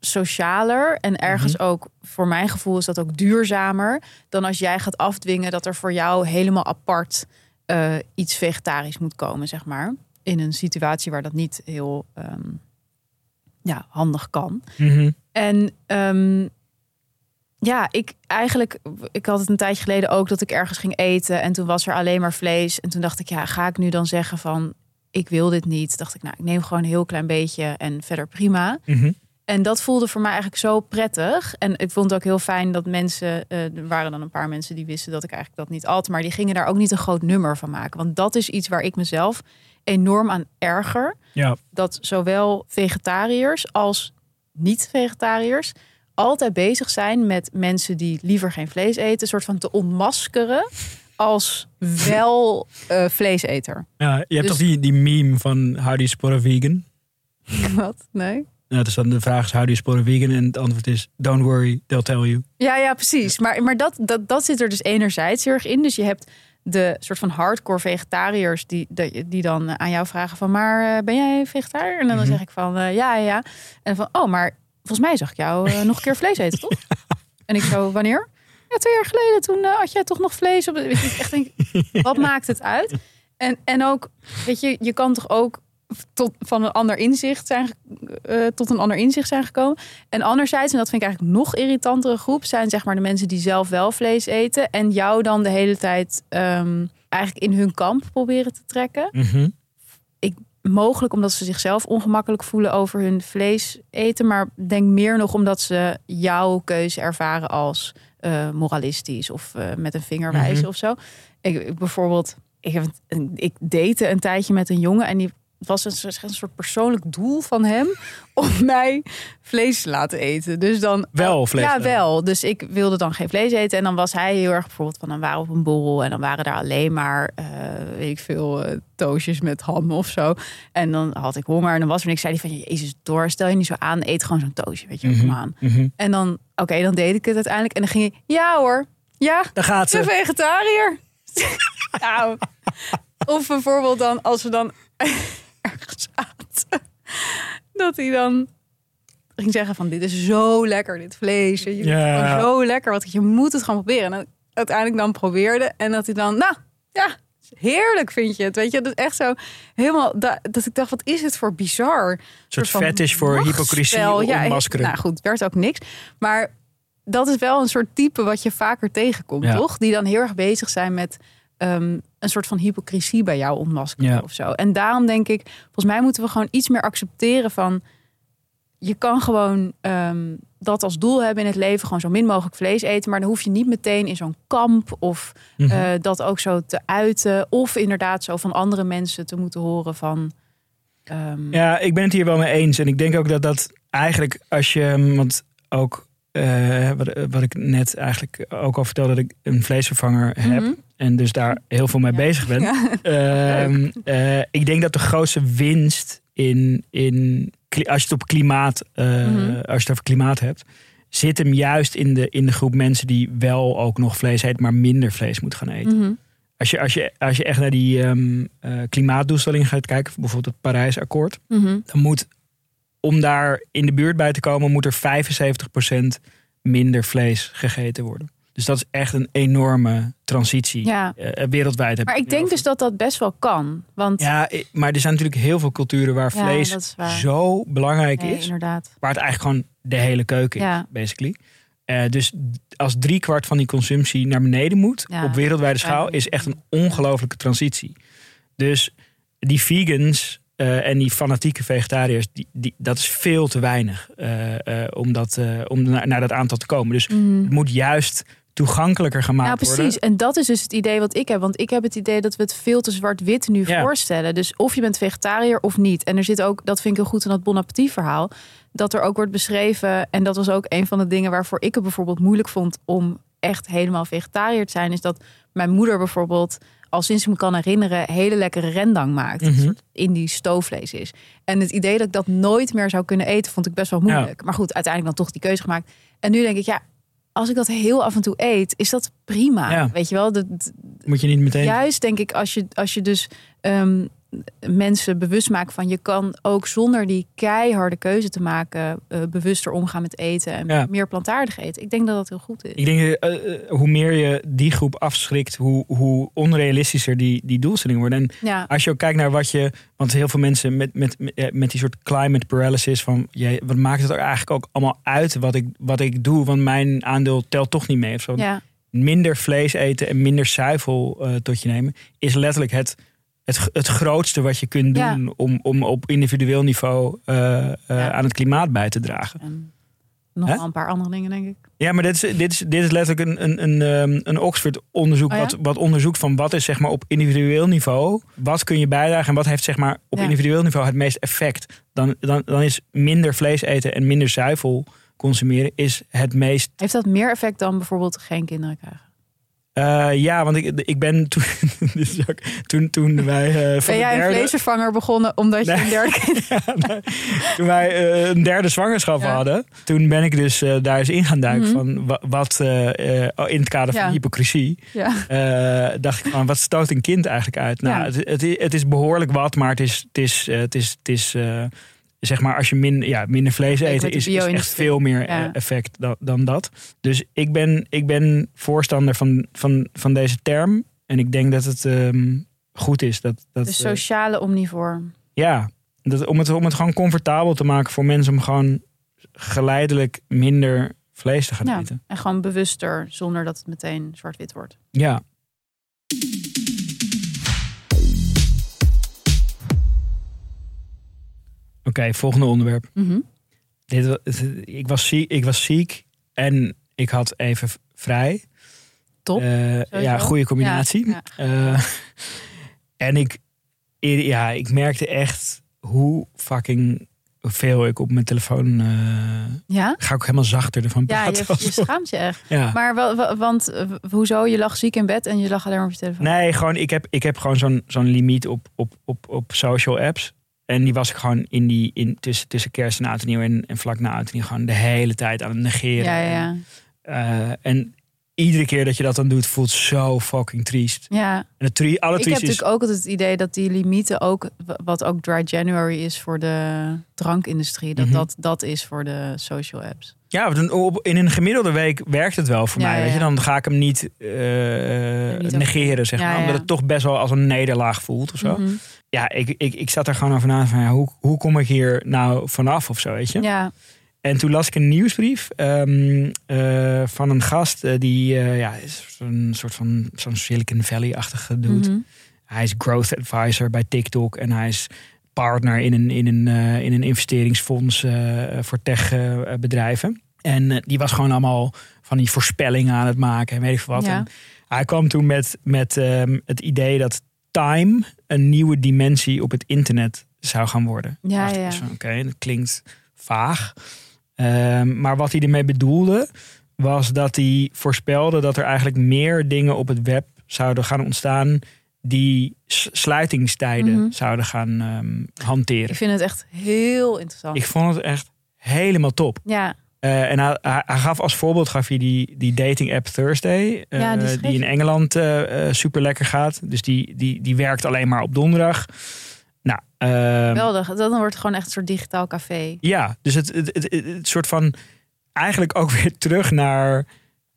[0.00, 4.96] socialer en ergens ook voor mijn gevoel is dat ook duurzamer dan als jij gaat
[4.96, 7.26] afdwingen dat er voor jou helemaal apart
[7.66, 12.40] eh, iets vegetarisch moet komen, zeg maar, in een situatie waar dat niet heel ehm,
[13.62, 14.62] ja, handig kan.
[14.76, 15.10] Mhm.
[15.32, 16.48] En ehm,
[17.66, 18.78] ja, ik eigenlijk,
[19.12, 21.86] ik had het een tijdje geleden ook dat ik ergens ging eten en toen was
[21.86, 22.80] er alleen maar vlees.
[22.80, 24.74] En toen dacht ik, ja, ga ik nu dan zeggen van,
[25.10, 25.98] ik wil dit niet?
[25.98, 28.78] Dacht ik, nou, ik neem gewoon een heel klein beetje en verder prima.
[28.84, 29.12] Mhm.
[29.44, 31.54] En dat voelde voor mij eigenlijk zo prettig.
[31.54, 34.48] En ik vond het ook heel fijn dat mensen, eh, er waren dan een paar
[34.48, 36.90] mensen die wisten dat ik eigenlijk dat niet altijd, maar die gingen daar ook niet
[36.90, 37.98] een groot nummer van maken.
[37.98, 39.42] Want dat is iets waar ik mezelf
[39.84, 41.56] enorm aan erger Ja.
[41.70, 44.14] dat zowel vegetariërs als
[44.52, 45.72] niet-vegetariërs
[46.14, 50.68] altijd bezig zijn met mensen die liever geen vlees eten, een soort van te ontmaskeren
[51.16, 51.68] als
[52.08, 53.86] wel eh, vleeseter.
[53.96, 56.84] ja, je hebt Dus- toch die, die meme van how do you spot a vegan?
[57.84, 57.96] Wat?
[58.10, 58.46] Nee?
[58.68, 60.30] Nou, dus dan de vraag is how do you spot a vegan?
[60.30, 62.42] En het antwoord is don't worry, they'll tell you.
[62.56, 63.38] Ja, ja, precies.
[63.38, 65.82] Maar, maar dat, dat, dat zit er dus enerzijds heel erg in.
[65.82, 66.30] Dus je hebt
[66.62, 70.50] de soort van hardcore vegetariërs die, die, die dan aan jou vragen van...
[70.50, 72.00] maar eh, ben jij vegetariër?
[72.00, 72.26] En dan Mhm.
[72.26, 73.42] zeg ik van eh, ja, ja.
[73.82, 76.58] En van, oh, maar volgens mij zag ik jou eh, nog een keer vlees eten,
[76.58, 76.70] toch?
[77.44, 78.28] En ik zo, wanneer?
[78.68, 80.74] ja, twee jaar geleden toen uh, had jij toch nog vlees op.
[80.74, 81.48] Weet je, echt denk,
[82.08, 82.94] wat maakt het uit?
[83.36, 84.08] En, en ook,
[84.46, 85.62] weet je, je kan toch ook
[86.12, 87.70] tot, van een ander inzicht zijn,
[88.28, 89.78] uh, tot een ander inzicht zijn gekomen.
[90.08, 93.28] En anderzijds, en dat vind ik eigenlijk nog irritantere groep, zijn zeg maar de mensen
[93.28, 97.74] die zelf wel vlees eten en jou dan de hele tijd um, eigenlijk in hun
[97.74, 99.08] kamp proberen te trekken.
[99.12, 99.50] Ik
[100.68, 105.60] mogelijk omdat ze zichzelf ongemakkelijk voelen over hun vlees eten, maar denk meer nog omdat
[105.60, 110.66] ze jouw keuze ervaren als uh, moralistisch of uh, met een vinger wijzen Mhm.
[110.66, 110.94] of zo.
[111.40, 112.84] Ik, ik bijvoorbeeld, ik, heb,
[113.34, 115.32] ik date een tijdje met een jongen en die
[115.66, 117.86] was een, soort- een soort persoonlijk doel van hem
[118.34, 119.02] om mij
[119.40, 120.58] vlees te laten eten.
[120.60, 122.24] Dus dan Wel vlees Ja, wel.
[122.24, 125.08] Dus ik wilde dan geen vlees eten en dan was hij heel erg bijvoorbeeld van
[125.08, 127.46] dan waren we op een borrel en dan waren daar alleen maar eh,
[127.96, 130.34] weet ik veel eh, toastjes met ham of zo.
[130.72, 132.20] En dan had ik honger en dan was er niks.
[132.20, 135.00] Zei hij van jezus door, stel je niet zo aan, eet gewoon zo'n toastje, weet
[135.00, 135.20] je, Mhm.
[135.20, 135.56] kom aan.
[135.60, 135.88] Mhm.
[135.96, 137.74] En dan, oké, dan deed ik het uiteindelijk.
[137.74, 138.84] En dan ging hij, ja hoor,
[139.18, 140.04] ja, Daar gaat ze.
[140.04, 140.98] vegetariër.
[142.00, 142.36] nou,
[143.26, 144.70] of bijvoorbeeld dan, als we dan
[147.84, 148.48] dat hij dan
[149.36, 151.62] ging zeggen van, dit is zo lekker, dit vlees.
[151.62, 154.12] Je, zo lekker, wat je moet het gewoon proberen.
[154.12, 156.54] En uiteindelijk dan probeerde en dat hij dan, nou,
[156.92, 157.16] ja,
[157.58, 158.56] heerlijk vind je het.
[158.56, 159.34] Weet je, dat is echt zo
[159.74, 162.10] helemaal, dat, dat ik dacht, wat is het voor bizar.
[162.10, 163.98] Een soort van fetish voor hypocrisie.
[163.98, 164.86] Ja, ontmaskeren.
[164.86, 165.80] Nou goed, werd ook niks.
[166.18, 166.54] Maar
[167.04, 169.56] dat is wel een soort type wat je vaker tegenkomt, Ja.
[169.56, 169.78] toch?
[169.78, 171.16] Die dan heel erg bezig zijn met
[171.56, 174.20] ehm, een soort van hypocrisie bij jou ontmaskeren Ja.
[174.24, 174.50] of zo.
[174.50, 177.80] En daarom denk ik, volgens mij moeten we gewoon iets meer accepteren van...
[178.78, 182.56] Je kan gewoon ehm, dat als doel hebben in het leven, gewoon zo min mogelijk
[182.56, 183.10] vlees eten.
[183.10, 185.70] Maar dan hoef je niet meteen in zo'n kamp of Mhm.
[185.70, 187.46] eh, dat ook zo te uiten.
[187.50, 190.32] Of inderdaad zo van andere mensen te moeten horen van...
[191.04, 192.78] ehm, Ja, ik ben het hier wel mee eens.
[192.78, 197.54] En ik denk ook dat dat eigenlijk als je, want ook eh, wat, wat ik
[197.54, 200.60] net eigenlijk ook al vertelde, dat ik een vleesvervanger heb.
[200.62, 200.72] mhm.
[201.04, 202.16] En dus daar heel veel mee Ja.
[202.18, 202.60] bezig ben.
[202.60, 202.88] Ja.
[203.02, 208.82] Ehm, eh, ik denk dat de grootste winst in, in als je het op klimaat,
[208.94, 209.54] Mhm.
[209.54, 210.64] als je het over klimaat hebt,
[211.08, 214.62] zit hem juist in de, in de groep mensen die wel ook nog vlees eten,
[214.62, 215.98] maar minder vlees moeten gaan eten.
[215.98, 216.12] Mhm.
[216.56, 220.54] Als je, als je, als je echt naar die ehm, eh, klimaatdoelstellingen gaat kijken, bijvoorbeeld
[220.54, 221.78] het Parijsakkoord, Mhm.
[221.84, 222.26] dan moet,
[223.00, 226.20] om daar in de buurt bij te komen, moet er 75%
[226.62, 228.28] minder vlees gegeten worden.
[228.54, 231.12] Dus dat is echt een enorme transitie Ja.
[231.16, 231.98] eh, wereldwijd.
[231.98, 233.84] heb Maar ik denk dus dat dat best wel kan.
[233.94, 237.10] Want Ja, maar er zijn natuurlijk heel veel culturen waar Ja, vlees waar.
[237.18, 238.44] zo belangrijk nee, is.
[238.44, 238.90] inderdaad.
[239.00, 241.34] Waar het eigenlijk gewoon de hele keuken is, basically.
[241.84, 242.32] Eh, dus
[242.76, 247.36] als driekwart van die consumptie naar beneden moet op wereldwijde schaal, is echt een ongelofelijke
[247.36, 247.92] transitie.
[248.56, 248.94] Dus
[249.38, 254.82] die vegans eh, en die fanatieke vegetariërs, die, die, dat is veel te weinig eh,
[254.82, 256.92] eh, om, dat, eh, om naar, naar dat aantal te komen.
[256.92, 259.76] Dus het moet juist toegankelijker gemaakt Nou, precies.
[259.76, 260.00] worden.
[260.00, 261.40] En dat is dus het idee wat ik heb.
[261.40, 263.80] Want ik heb het idee dat we het veel te zwart-wit nu Ja.
[263.82, 264.34] voorstellen.
[264.34, 266.04] Dus of je bent vegetariër of niet.
[266.04, 268.30] En er zit ook, dat vind ik heel goed in dat Bon Appetit verhaal.
[268.72, 270.08] Dat er ook wordt beschreven.
[270.10, 273.18] En dat was ook een van de dingen waarvoor ik het bijvoorbeeld moeilijk vond om
[273.40, 274.92] echt helemaal vegetariër te zijn.
[274.92, 279.40] Is dat mijn moeder bijvoorbeeld, al sinds ik me kan herinneren, hele lekkere rendang maakt.
[279.40, 279.50] Mhm.
[279.50, 281.12] Een soort Indisch stoofvlees is.
[281.44, 284.00] En het idee dat ik dat nooit meer zou kunnen eten, vond ik best wel
[284.00, 284.44] moeilijk.
[284.44, 285.90] Maar goed, uiteindelijk dan toch die keuze gemaakt.
[286.20, 286.80] En nu denk ik, ja,
[287.34, 289.70] als ik dat heel af en toe eet, is dat prima.
[289.70, 289.90] Ja.
[289.92, 290.72] Weet je wel, dat, dat-
[291.04, 291.64] Moet je niet meteen.
[291.64, 293.28] juist denk ik, als je, als je dus
[293.60, 294.06] ehm,
[294.66, 299.72] mensen bewust maakt van je kan ook zonder die keiharde keuze te maken, eh, bewuster
[299.72, 300.86] omgaan met eten en Ja.
[300.90, 301.82] meer plantaardig eten.
[301.82, 302.72] Ik denk dat dat heel goed is.
[302.74, 307.58] Ik denk, eh, eh, hoe meer je die groep afschrikt, hoe, hoe onrealistischer die, die
[307.58, 308.18] doelstellingen worden.
[308.22, 309.72] En Ja, als je ook kijkt naar wat je.
[309.96, 311.16] Want heel veel mensen met, met,
[311.52, 313.28] met, die soort climate paralysis van.
[313.64, 316.44] Wat maakt het er eigenlijk ook allemaal uit wat ik, wat ik doe?
[316.44, 318.14] Want mijn aandeel telt toch niet mee.
[318.14, 318.36] Of zo.
[318.36, 322.94] ja, Minder vlees eten en minder zuivel tot je nemen is letterlijk het,
[323.44, 325.14] het, het grootste wat je kunt Ja.
[325.14, 328.12] doen om, om op individueel niveau eh, eh, Ja.
[328.12, 329.40] aan het klimaat bij te dragen.
[329.40, 329.72] en
[330.34, 331.56] nog wel een paar andere dingen denk ik.
[331.76, 335.30] Ja, maar dit is, dit is, dit is letterlijk een, een, een, ehm, een Oxford-onderzoek.
[335.32, 335.42] Oh ja?
[335.42, 338.22] wat, wat onderzoekt van wat is zeg maar, op individueel niveau.
[338.34, 341.84] Wat kun je bijdragen en wat heeft zeg maar, op individueel niveau het meest effect.
[341.92, 344.86] Dan, dan, dan is minder vlees eten en minder zuivel
[345.16, 346.70] consumeren is het meest.
[346.76, 349.03] Heeft dat meer effect dan bijvoorbeeld geen kinderen krijgen?
[349.74, 351.42] Eh, ja, want ik, ik ben toen,
[352.66, 353.46] toen, toen wij
[353.76, 355.82] eh, Ben jij een derde, vleesvervanger begonnen omdat je Nee.
[355.84, 356.46] een derde kind...
[356.48, 357.00] Ja, nee.
[357.56, 359.34] toen wij eh, een derde zwangerschap Ja.
[359.34, 361.76] hadden, toen ben ik dus daar eens in gaan duiken Mhm.
[361.76, 362.60] van wa- wat
[363.46, 364.78] in het kader van hypocrisie.
[366.00, 367.80] Dacht ik van, wat stoot een kind eigenlijk uit?
[367.82, 370.96] Nou, het, het, is- het is behoorlijk wat, maar het is, het is, het is,
[370.98, 371.34] het is,
[372.26, 375.44] zeg maar, als je min, ja, minder vlees eet, is, is echt veel meer Ja.
[375.44, 376.70] eh, effect dan, dan dat.
[377.00, 380.84] Dus ik ben, ik ben voorstander van, van, van deze term.
[381.06, 382.38] En ik denk dat het ehm,
[382.72, 383.20] goed is.
[383.20, 385.02] Dat, dat, De eh, sociale omnivoor.
[385.32, 385.70] ja,
[386.02, 388.82] dat, om, het, om het gewoon comfortabel te maken voor mensen om gewoon
[389.32, 391.80] geleidelijk minder vlees te gaan Ja.
[391.80, 392.02] eten.
[392.06, 394.78] En gewoon bewuster, zonder dat het meteen zwart-wit wordt.
[394.90, 395.22] Ja.
[401.84, 402.90] Oké, volgende onderwerp.
[402.94, 403.18] Mhm.
[403.86, 404.18] Dit,
[404.64, 408.44] ik, was ziek, ik was ziek en ik had even vrij.
[409.22, 411.06] Top, Eh, ja, goede combinatie.
[411.08, 411.84] Ja, Eh,
[412.96, 413.38] en ik,
[413.98, 417.08] ja, ik merkte echt hoe fucking
[417.40, 418.80] veel ik op mijn telefoon...
[418.80, 418.86] eh,
[419.76, 419.94] Ja?
[419.98, 421.44] ga ik ook helemaal zachter ervan Ja, praten.
[421.58, 422.42] je, je schaamt je echt.
[422.48, 422.70] ja.
[422.74, 423.72] Maar wa- want
[424.10, 424.46] hoezo?
[424.46, 426.24] Je lag ziek in bed en je lag alleen maar op je telefoon.
[426.24, 429.98] Nee, gewoon, ik heb, ik heb gewoon zo'n zo'n limiet op, op, op, op social
[430.00, 430.32] apps.
[430.66, 433.40] En die was ik gewoon in die, in, tussen, tussen kerst en oud en nieuw
[433.40, 436.04] en, en vlak na oud en nieuw gewoon de hele tijd aan het negeren.
[436.04, 436.56] Ja, ja,
[437.02, 437.94] Eh, en
[438.34, 441.06] iedere keer dat je dat dan doet, voelt zo fucking triest.
[441.10, 441.36] ja.
[441.58, 442.40] En het tri alle Ik heb is...
[442.40, 444.48] natuurlijk ook altijd het idee dat die limieten ook,
[444.84, 448.14] wat ook Dry January is voor de drankindustrie, dat Mhm.
[448.14, 450.16] dat, dat is voor de social apps.
[450.28, 450.52] Ja,
[451.02, 452.96] in een gemiddelde week werkt het wel voor Ja, mij.
[452.98, 453.18] ja, Weet je?
[453.18, 454.28] Dan ga ik hem niet, eh,
[455.38, 456.38] niet negeren, zeg maar.
[456.38, 458.56] Omdat het toch best wel als een nederlaag voelt of zo.
[458.58, 458.70] Mhm.
[459.14, 461.66] Ja, ik, ik, ik zat er gewoon over na van ja, hoe, hoe kom ik
[461.66, 463.42] hier nou vanaf of zo, weet je?
[463.42, 463.72] Ja,
[464.20, 468.74] En toen las ik een nieuwsbrief ehm, eh, van een gast eh, die eh, ja,
[468.74, 471.88] is een soort van zo'n Silicon Valley-achtige dude.
[471.88, 471.98] Mhm.
[472.44, 474.86] Hij is growth advisor bij TikTok en hij is
[475.32, 476.46] partner in een, in een,
[476.82, 478.06] in een investeringsfonds
[478.60, 480.22] voor techbedrijven.
[480.40, 483.94] en die was gewoon allemaal van die voorspellingen aan het maken en weet ik veel
[483.94, 484.04] wat.
[484.04, 484.16] Ja.
[484.16, 484.26] En
[484.68, 487.22] hij kwam toen met, met ehm, het idee dat
[487.62, 491.18] time een nieuwe dimensie op het internet zou gaan worden.
[491.22, 491.70] Ja, ja.
[491.92, 492.82] Oké, dat klinkt
[493.14, 493.72] vaag.
[494.34, 496.28] Ehm, maar wat hij ermee bedoelde,
[496.76, 501.58] was dat hij voorspelde dat er eigenlijk meer dingen op het web zouden gaan ontstaan
[502.00, 504.10] die sluitingstijden Mhm.
[504.10, 505.88] zouden gaan ehm, hanteren.
[505.88, 507.56] ik vind het echt heel interessant.
[507.56, 509.38] Ik vond het echt helemaal top.
[509.44, 509.74] ja,
[510.04, 513.84] Eh, en hij, hij, hij gaf als voorbeeld gaf hij die, die dating app Thursday,
[513.88, 514.62] eh, Ja, die die, schreef in.
[514.62, 516.60] Engeland eh, eh, super lekker gaat.
[516.70, 518.84] Dus die, die, die werkt alleen maar op donderdag.
[519.62, 520.86] Nou, ehm, geweldig.
[520.86, 522.76] Dan wordt het gewoon echt een soort digitaal café.
[522.80, 524.74] ja, dus het, het, het, het- het soort van
[525.32, 527.04] eigenlijk ook weer terug naar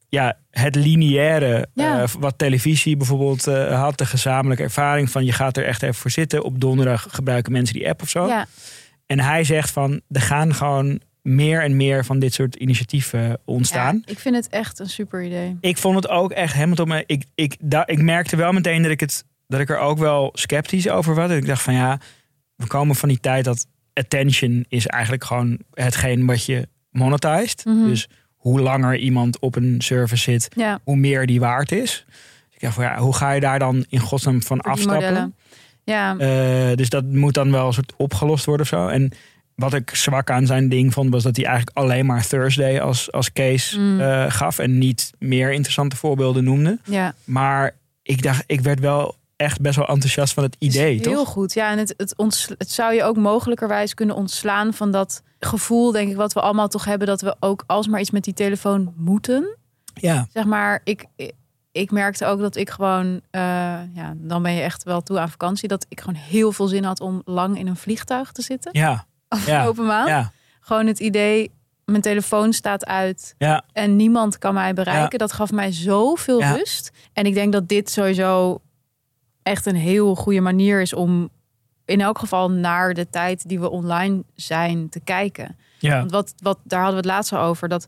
[0.10, 1.68] ja, het lineaire.
[1.74, 2.02] Ja.
[2.02, 5.96] eh, wat televisie bijvoorbeeld eh, had, de gezamenlijke ervaring van je gaat er echt even
[5.96, 6.44] voor zitten.
[6.44, 8.28] Op donderdag gebruiken mensen die app of zo.
[8.28, 8.46] Ja,
[9.06, 11.00] En hij zegt van er gaan gewoon
[11.36, 13.96] meer en meer van dit soort initiatieven ontstaan.
[14.06, 15.58] ja, ik vind het echt een super idee.
[15.62, 16.88] Ik vond het ook echt helemaal top.
[16.88, 19.98] maar Ik, ik, da, ik merkte wel meteen dat ik, het, dat ik er ook
[19.98, 21.32] wel sceptisch over was.
[21.32, 22.00] Ik dacht van ja,
[22.56, 27.66] we komen van die tijd dat attention is eigenlijk gewoon hetgeen wat je monetized.
[27.66, 27.88] Mhm.
[27.88, 32.06] Dus hoe langer iemand op een service zit, Ja, hoe meer die waard is.
[32.08, 35.04] Dus ik dacht van ja, hoe ga je daar dan in godsnaam van afstappen?
[35.08, 35.36] modellen.
[35.84, 38.88] Ja, Eh, dus dat moet dan wel een soort opgelost worden of zo.
[38.88, 39.12] En
[39.58, 43.12] wat ik zwak aan zijn ding vond, was dat hij eigenlijk alleen maar Thursday als,
[43.12, 44.00] als case Mm.
[44.00, 44.60] eh, gaf.
[44.60, 46.80] En niet meer interessante voorbeelden noemde.
[46.86, 47.14] ja.
[47.24, 51.16] Maar ik dacht, ik werd wel echt best wel enthousiast van het idee, Het heel
[51.16, 51.28] toch?
[51.30, 51.54] goed.
[51.54, 52.14] Ja, en het, het,
[52.58, 56.68] het zou je ook mogelijkerwijs kunnen ontslaan van dat gevoel, denk ik, wat we allemaal
[56.68, 59.58] toch hebben, dat we ook alsmaar iets met die telefoon moeten.
[59.94, 61.06] Ja, Zeg maar, ik,
[61.72, 63.42] ik merkte ook dat ik gewoon, eh,
[63.94, 66.84] ja, dan ben je echt wel toe aan vakantie, dat ik gewoon heel veel zin
[66.84, 68.72] had om lang in een vliegtuig te zitten.
[68.74, 70.08] ja, Afgelopen maand.
[70.08, 71.52] ja, Gewoon het idee,
[71.86, 73.64] mijn telefoon staat uit ja.
[73.74, 75.20] en niemand kan mij bereiken.
[75.20, 76.92] Dat gaf mij zoveel rust.
[77.14, 78.62] En ik denk dat dit sowieso
[79.44, 81.30] echt een heel goede manier is om
[81.86, 85.58] in elk geval naar de tijd die we online zijn te kijken.
[85.80, 85.98] ja.
[85.98, 87.68] Want wat, wat, daar hadden we het laatst al over.
[87.68, 87.88] Dat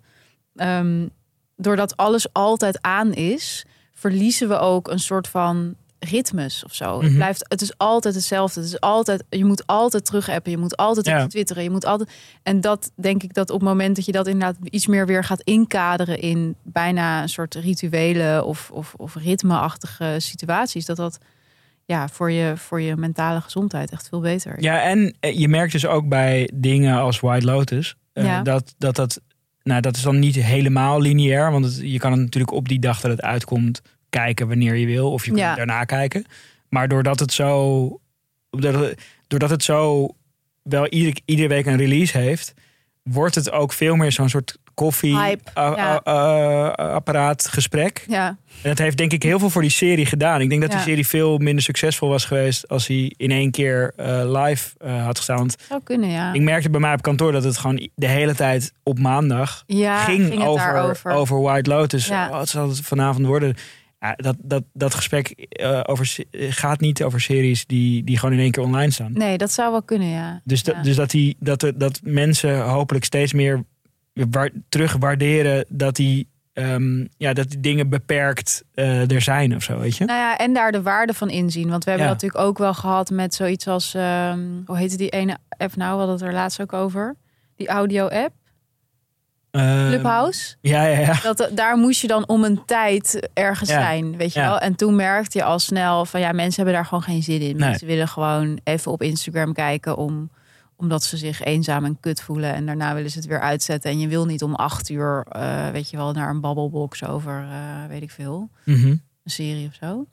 [0.56, 1.08] ehm,
[1.56, 6.94] doordat alles altijd aan is, verliezen we ook een soort van ritmes of zo.
[7.00, 7.16] Het, Mhm.
[7.16, 8.60] blijft, het is altijd hetzelfde.
[8.60, 10.52] Het is altijd, je moet altijd terug appen.
[10.52, 11.28] Je moet altijd Ja.
[11.28, 11.64] twitteren.
[11.64, 12.10] Je moet altijd.
[12.44, 15.24] En dat denk ik dat op het moment dat je dat inderdaad iets meer weer
[15.24, 21.18] gaat inkaderen in bijna een soort rituele of, of, of ritmeachtige situaties, dat dat
[21.86, 24.62] ja, voor, je, voor je mentale gezondheid echt veel beter.
[24.62, 28.42] Ja, en eh, je merkt dus ook bij dingen als White Lotus eh, Ja.
[28.42, 29.22] dat, dat dat,
[29.64, 32.80] nou dat is dan niet helemaal lineair, want het- je kan het natuurlijk op die
[32.80, 35.48] dag dat het uitkomt kijken wanneer je wil, of je Ja.
[35.48, 36.26] het daarna kijken.
[36.70, 38.00] Maar doordat het zo,
[39.28, 40.08] doordat het, zo
[40.64, 42.54] wel iedere, iedere week een release heeft,
[43.04, 46.02] wordt het ook veel meer zo'n soort koffie Hype, a- ja.
[46.08, 48.06] a- a- apparaat gesprek.
[48.08, 50.42] Ja, En dat heeft denk ik heel veel voor die serie gedaan.
[50.42, 50.76] Ik denk dat Ja.
[50.78, 55.06] die serie veel minder succesvol was geweest als hij in één keer eh, live eh,
[55.06, 55.38] had gestaan.
[55.38, 56.34] Want zou kunnen, ja.
[56.34, 60.04] ik merkte bij mij op kantoor dat het gewoon de hele tijd op maandag ja,
[60.04, 62.08] ging, over, over White Lotus.
[62.08, 62.26] Ja.
[62.30, 63.56] Oh, wat zal het vanavond worden?
[64.00, 68.34] Ja, dat, dat, dat gesprek eh, over, eh, gaat niet over series die, die gewoon
[68.36, 69.12] in één keer online staan.
[69.14, 70.42] Nee, dat zou wel kunnen, ja.
[70.44, 73.64] Dus, dat dus dat, die, dat, dat mensen hopelijk steeds meer
[74.14, 79.64] wa- terug waarderen dat die, ehm, ja, dat die dingen beperkt eh, er zijn of
[79.64, 80.06] zo, weet je?
[80.06, 81.70] Nou ja, en daar de waarde van inzien.
[81.70, 82.14] Want we hebben Ja.
[82.14, 83.94] dat natuurlijk ook wel gehad met zoiets als...
[83.94, 85.92] ehm, hoe heette die ene app nou?
[85.92, 87.16] We hadden het er laatst ook over.
[87.56, 88.34] Die audio-app,
[89.90, 90.56] Clubhouse.
[90.62, 91.20] Ja, ja, ja.
[91.22, 93.80] Dat, daar moest je dan om een tijd ergens Ja.
[93.82, 94.48] zijn, weet je Ja.
[94.50, 94.60] wel.
[94.60, 97.56] En toen merkte je al snel van ja, mensen hebben daar gewoon geen zin in.
[97.58, 97.70] Nee.
[97.70, 100.30] Mensen willen gewoon even op Instagram kijken om,
[100.76, 102.54] omdat ze zich eenzaam en kut voelen.
[102.54, 103.92] En daarna willen ze het weer uitzetten.
[103.92, 107.48] En je wil niet om acht uur, eh, weet je wel, naar een babbelbox over,
[107.52, 108.88] eh, weet ik veel, Mhm.
[108.88, 110.06] een serie of zo.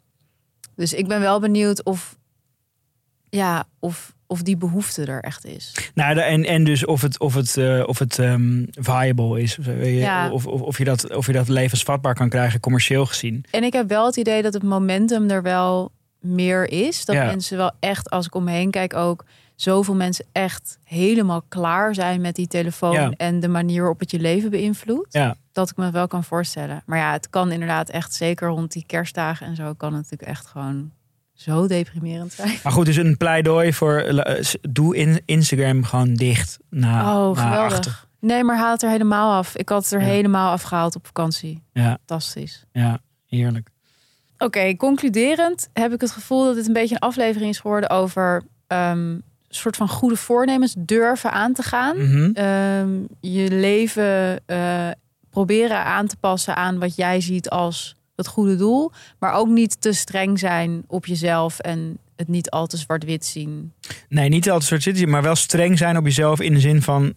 [0.76, 2.16] Dus ik ben wel benieuwd of,
[3.36, 5.90] ja, of, of die behoefte er echt is.
[5.94, 9.58] Nou, en, en dus of het, of het, eh, of het ehm, viable is.
[9.82, 10.30] Ja.
[10.30, 13.44] of, of, of, je dat, of je dat levensvatbaar kan krijgen, commercieel gezien.
[13.50, 17.04] En ik heb wel het idee dat het momentum er wel meer is.
[17.04, 17.24] Dat Ja.
[17.24, 19.24] mensen wel echt, als ik om me heen kijk, ook
[19.54, 23.10] zoveel mensen echt helemaal klaar zijn met die telefoon Ja.
[23.16, 25.12] en de manier waarop het je leven beïnvloedt.
[25.12, 25.36] Ja.
[25.52, 26.82] Dat ik me wel kan voorstellen.
[26.86, 30.30] Maar ja, het kan inderdaad echt, zeker rond die kerstdagen en zo, kan het natuurlijk
[30.30, 30.90] echt gewoon
[31.36, 32.58] zo deprimerend zijn.
[32.62, 37.42] Maar goed, dus een pleidooi voor eh, doe in, Instagram gewoon dicht na, Oh, na
[37.50, 38.08] geweldig.
[38.20, 39.56] Nee, maar haal het er helemaal af.
[39.56, 40.06] Ik had het er Ja.
[40.06, 41.62] helemaal afgehaald op vakantie.
[41.72, 42.64] Ja, Fantastisch.
[42.72, 43.68] ja, heerlijk.
[44.38, 48.42] Oké, concluderend heb ik het gevoel dat dit een beetje een aflevering is geworden over
[48.66, 51.96] een soort van goede voornemens durven aan te gaan.
[51.96, 52.30] Mhm.
[52.34, 52.88] Ehm,
[53.20, 54.88] je leven eh,
[55.30, 58.92] proberen aan te passen aan wat jij ziet als het goede doel.
[59.18, 63.72] Maar ook niet te streng zijn op jezelf en het niet al te zwart-wit zien.
[64.08, 67.14] Nee, niet altijd soort zitten, maar wel streng zijn op jezelf in de zin van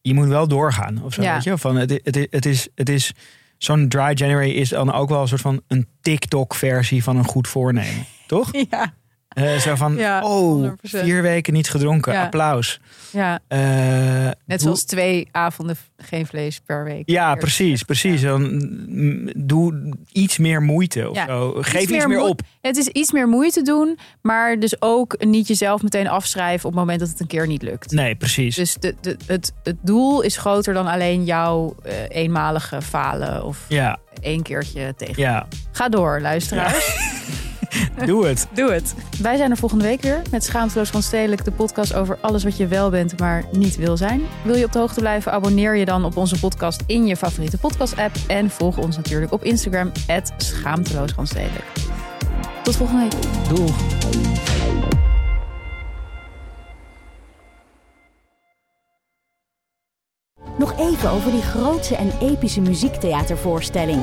[0.00, 1.22] je moet wel doorgaan of zo.
[1.22, 1.34] Ja.
[1.34, 1.58] Weet je?
[1.58, 3.12] Van, het, het, het is, het is
[3.58, 7.48] zo'n dry January is dan ook wel een soort van een TikTok-versie van een goed
[7.48, 8.50] voornemen, toch?
[8.70, 8.94] Ja,
[9.34, 11.02] Eh, zo van, Ja, oh, 100%.
[11.04, 12.22] vier weken niet gedronken, Ja.
[12.24, 12.80] applaus.
[13.10, 13.38] ja.
[13.48, 17.02] Eh, net doe- zoals twee avonden geen vlees per week.
[17.10, 18.20] Ja, precies, precies.
[18.20, 18.28] ja.
[18.28, 18.42] Dan
[18.88, 21.54] mm, doe iets meer moeite of zo.
[21.60, 22.40] Geef iets, meer op.
[22.60, 26.80] Het is iets meer moeite doen, maar dus ook niet jezelf meteen afschrijven op het
[26.80, 27.90] moment dat het een keer niet lukt.
[27.90, 28.54] Nee, precies.
[28.56, 33.58] Dus de, de, het, het doel is groter dan alleen jouw eh, eenmalige falen of
[33.68, 35.22] Ja, één keertje tegen.
[35.22, 35.46] ja.
[35.72, 36.96] Ga door, luisteraars.
[38.06, 38.46] Doe het.
[38.52, 38.94] Doe het.
[39.20, 42.56] Wij zijn er volgende week weer met Schaamteloos van Stedelijk, de podcast over alles wat
[42.56, 44.22] je wel bent, maar niet wil zijn.
[44.42, 45.32] Wil je op de hoogte blijven?
[45.32, 49.44] Abonneer je dan op onze podcast in je favoriete podcast-app en volg ons natuurlijk op
[49.44, 49.92] Instagram,
[50.36, 51.64] Schaamteloos van Stedelijk.
[52.62, 53.48] Tot volgende week.
[53.48, 53.76] Doeg.
[60.58, 64.02] Nog even over die grootse en epische muziektheatervoorstelling.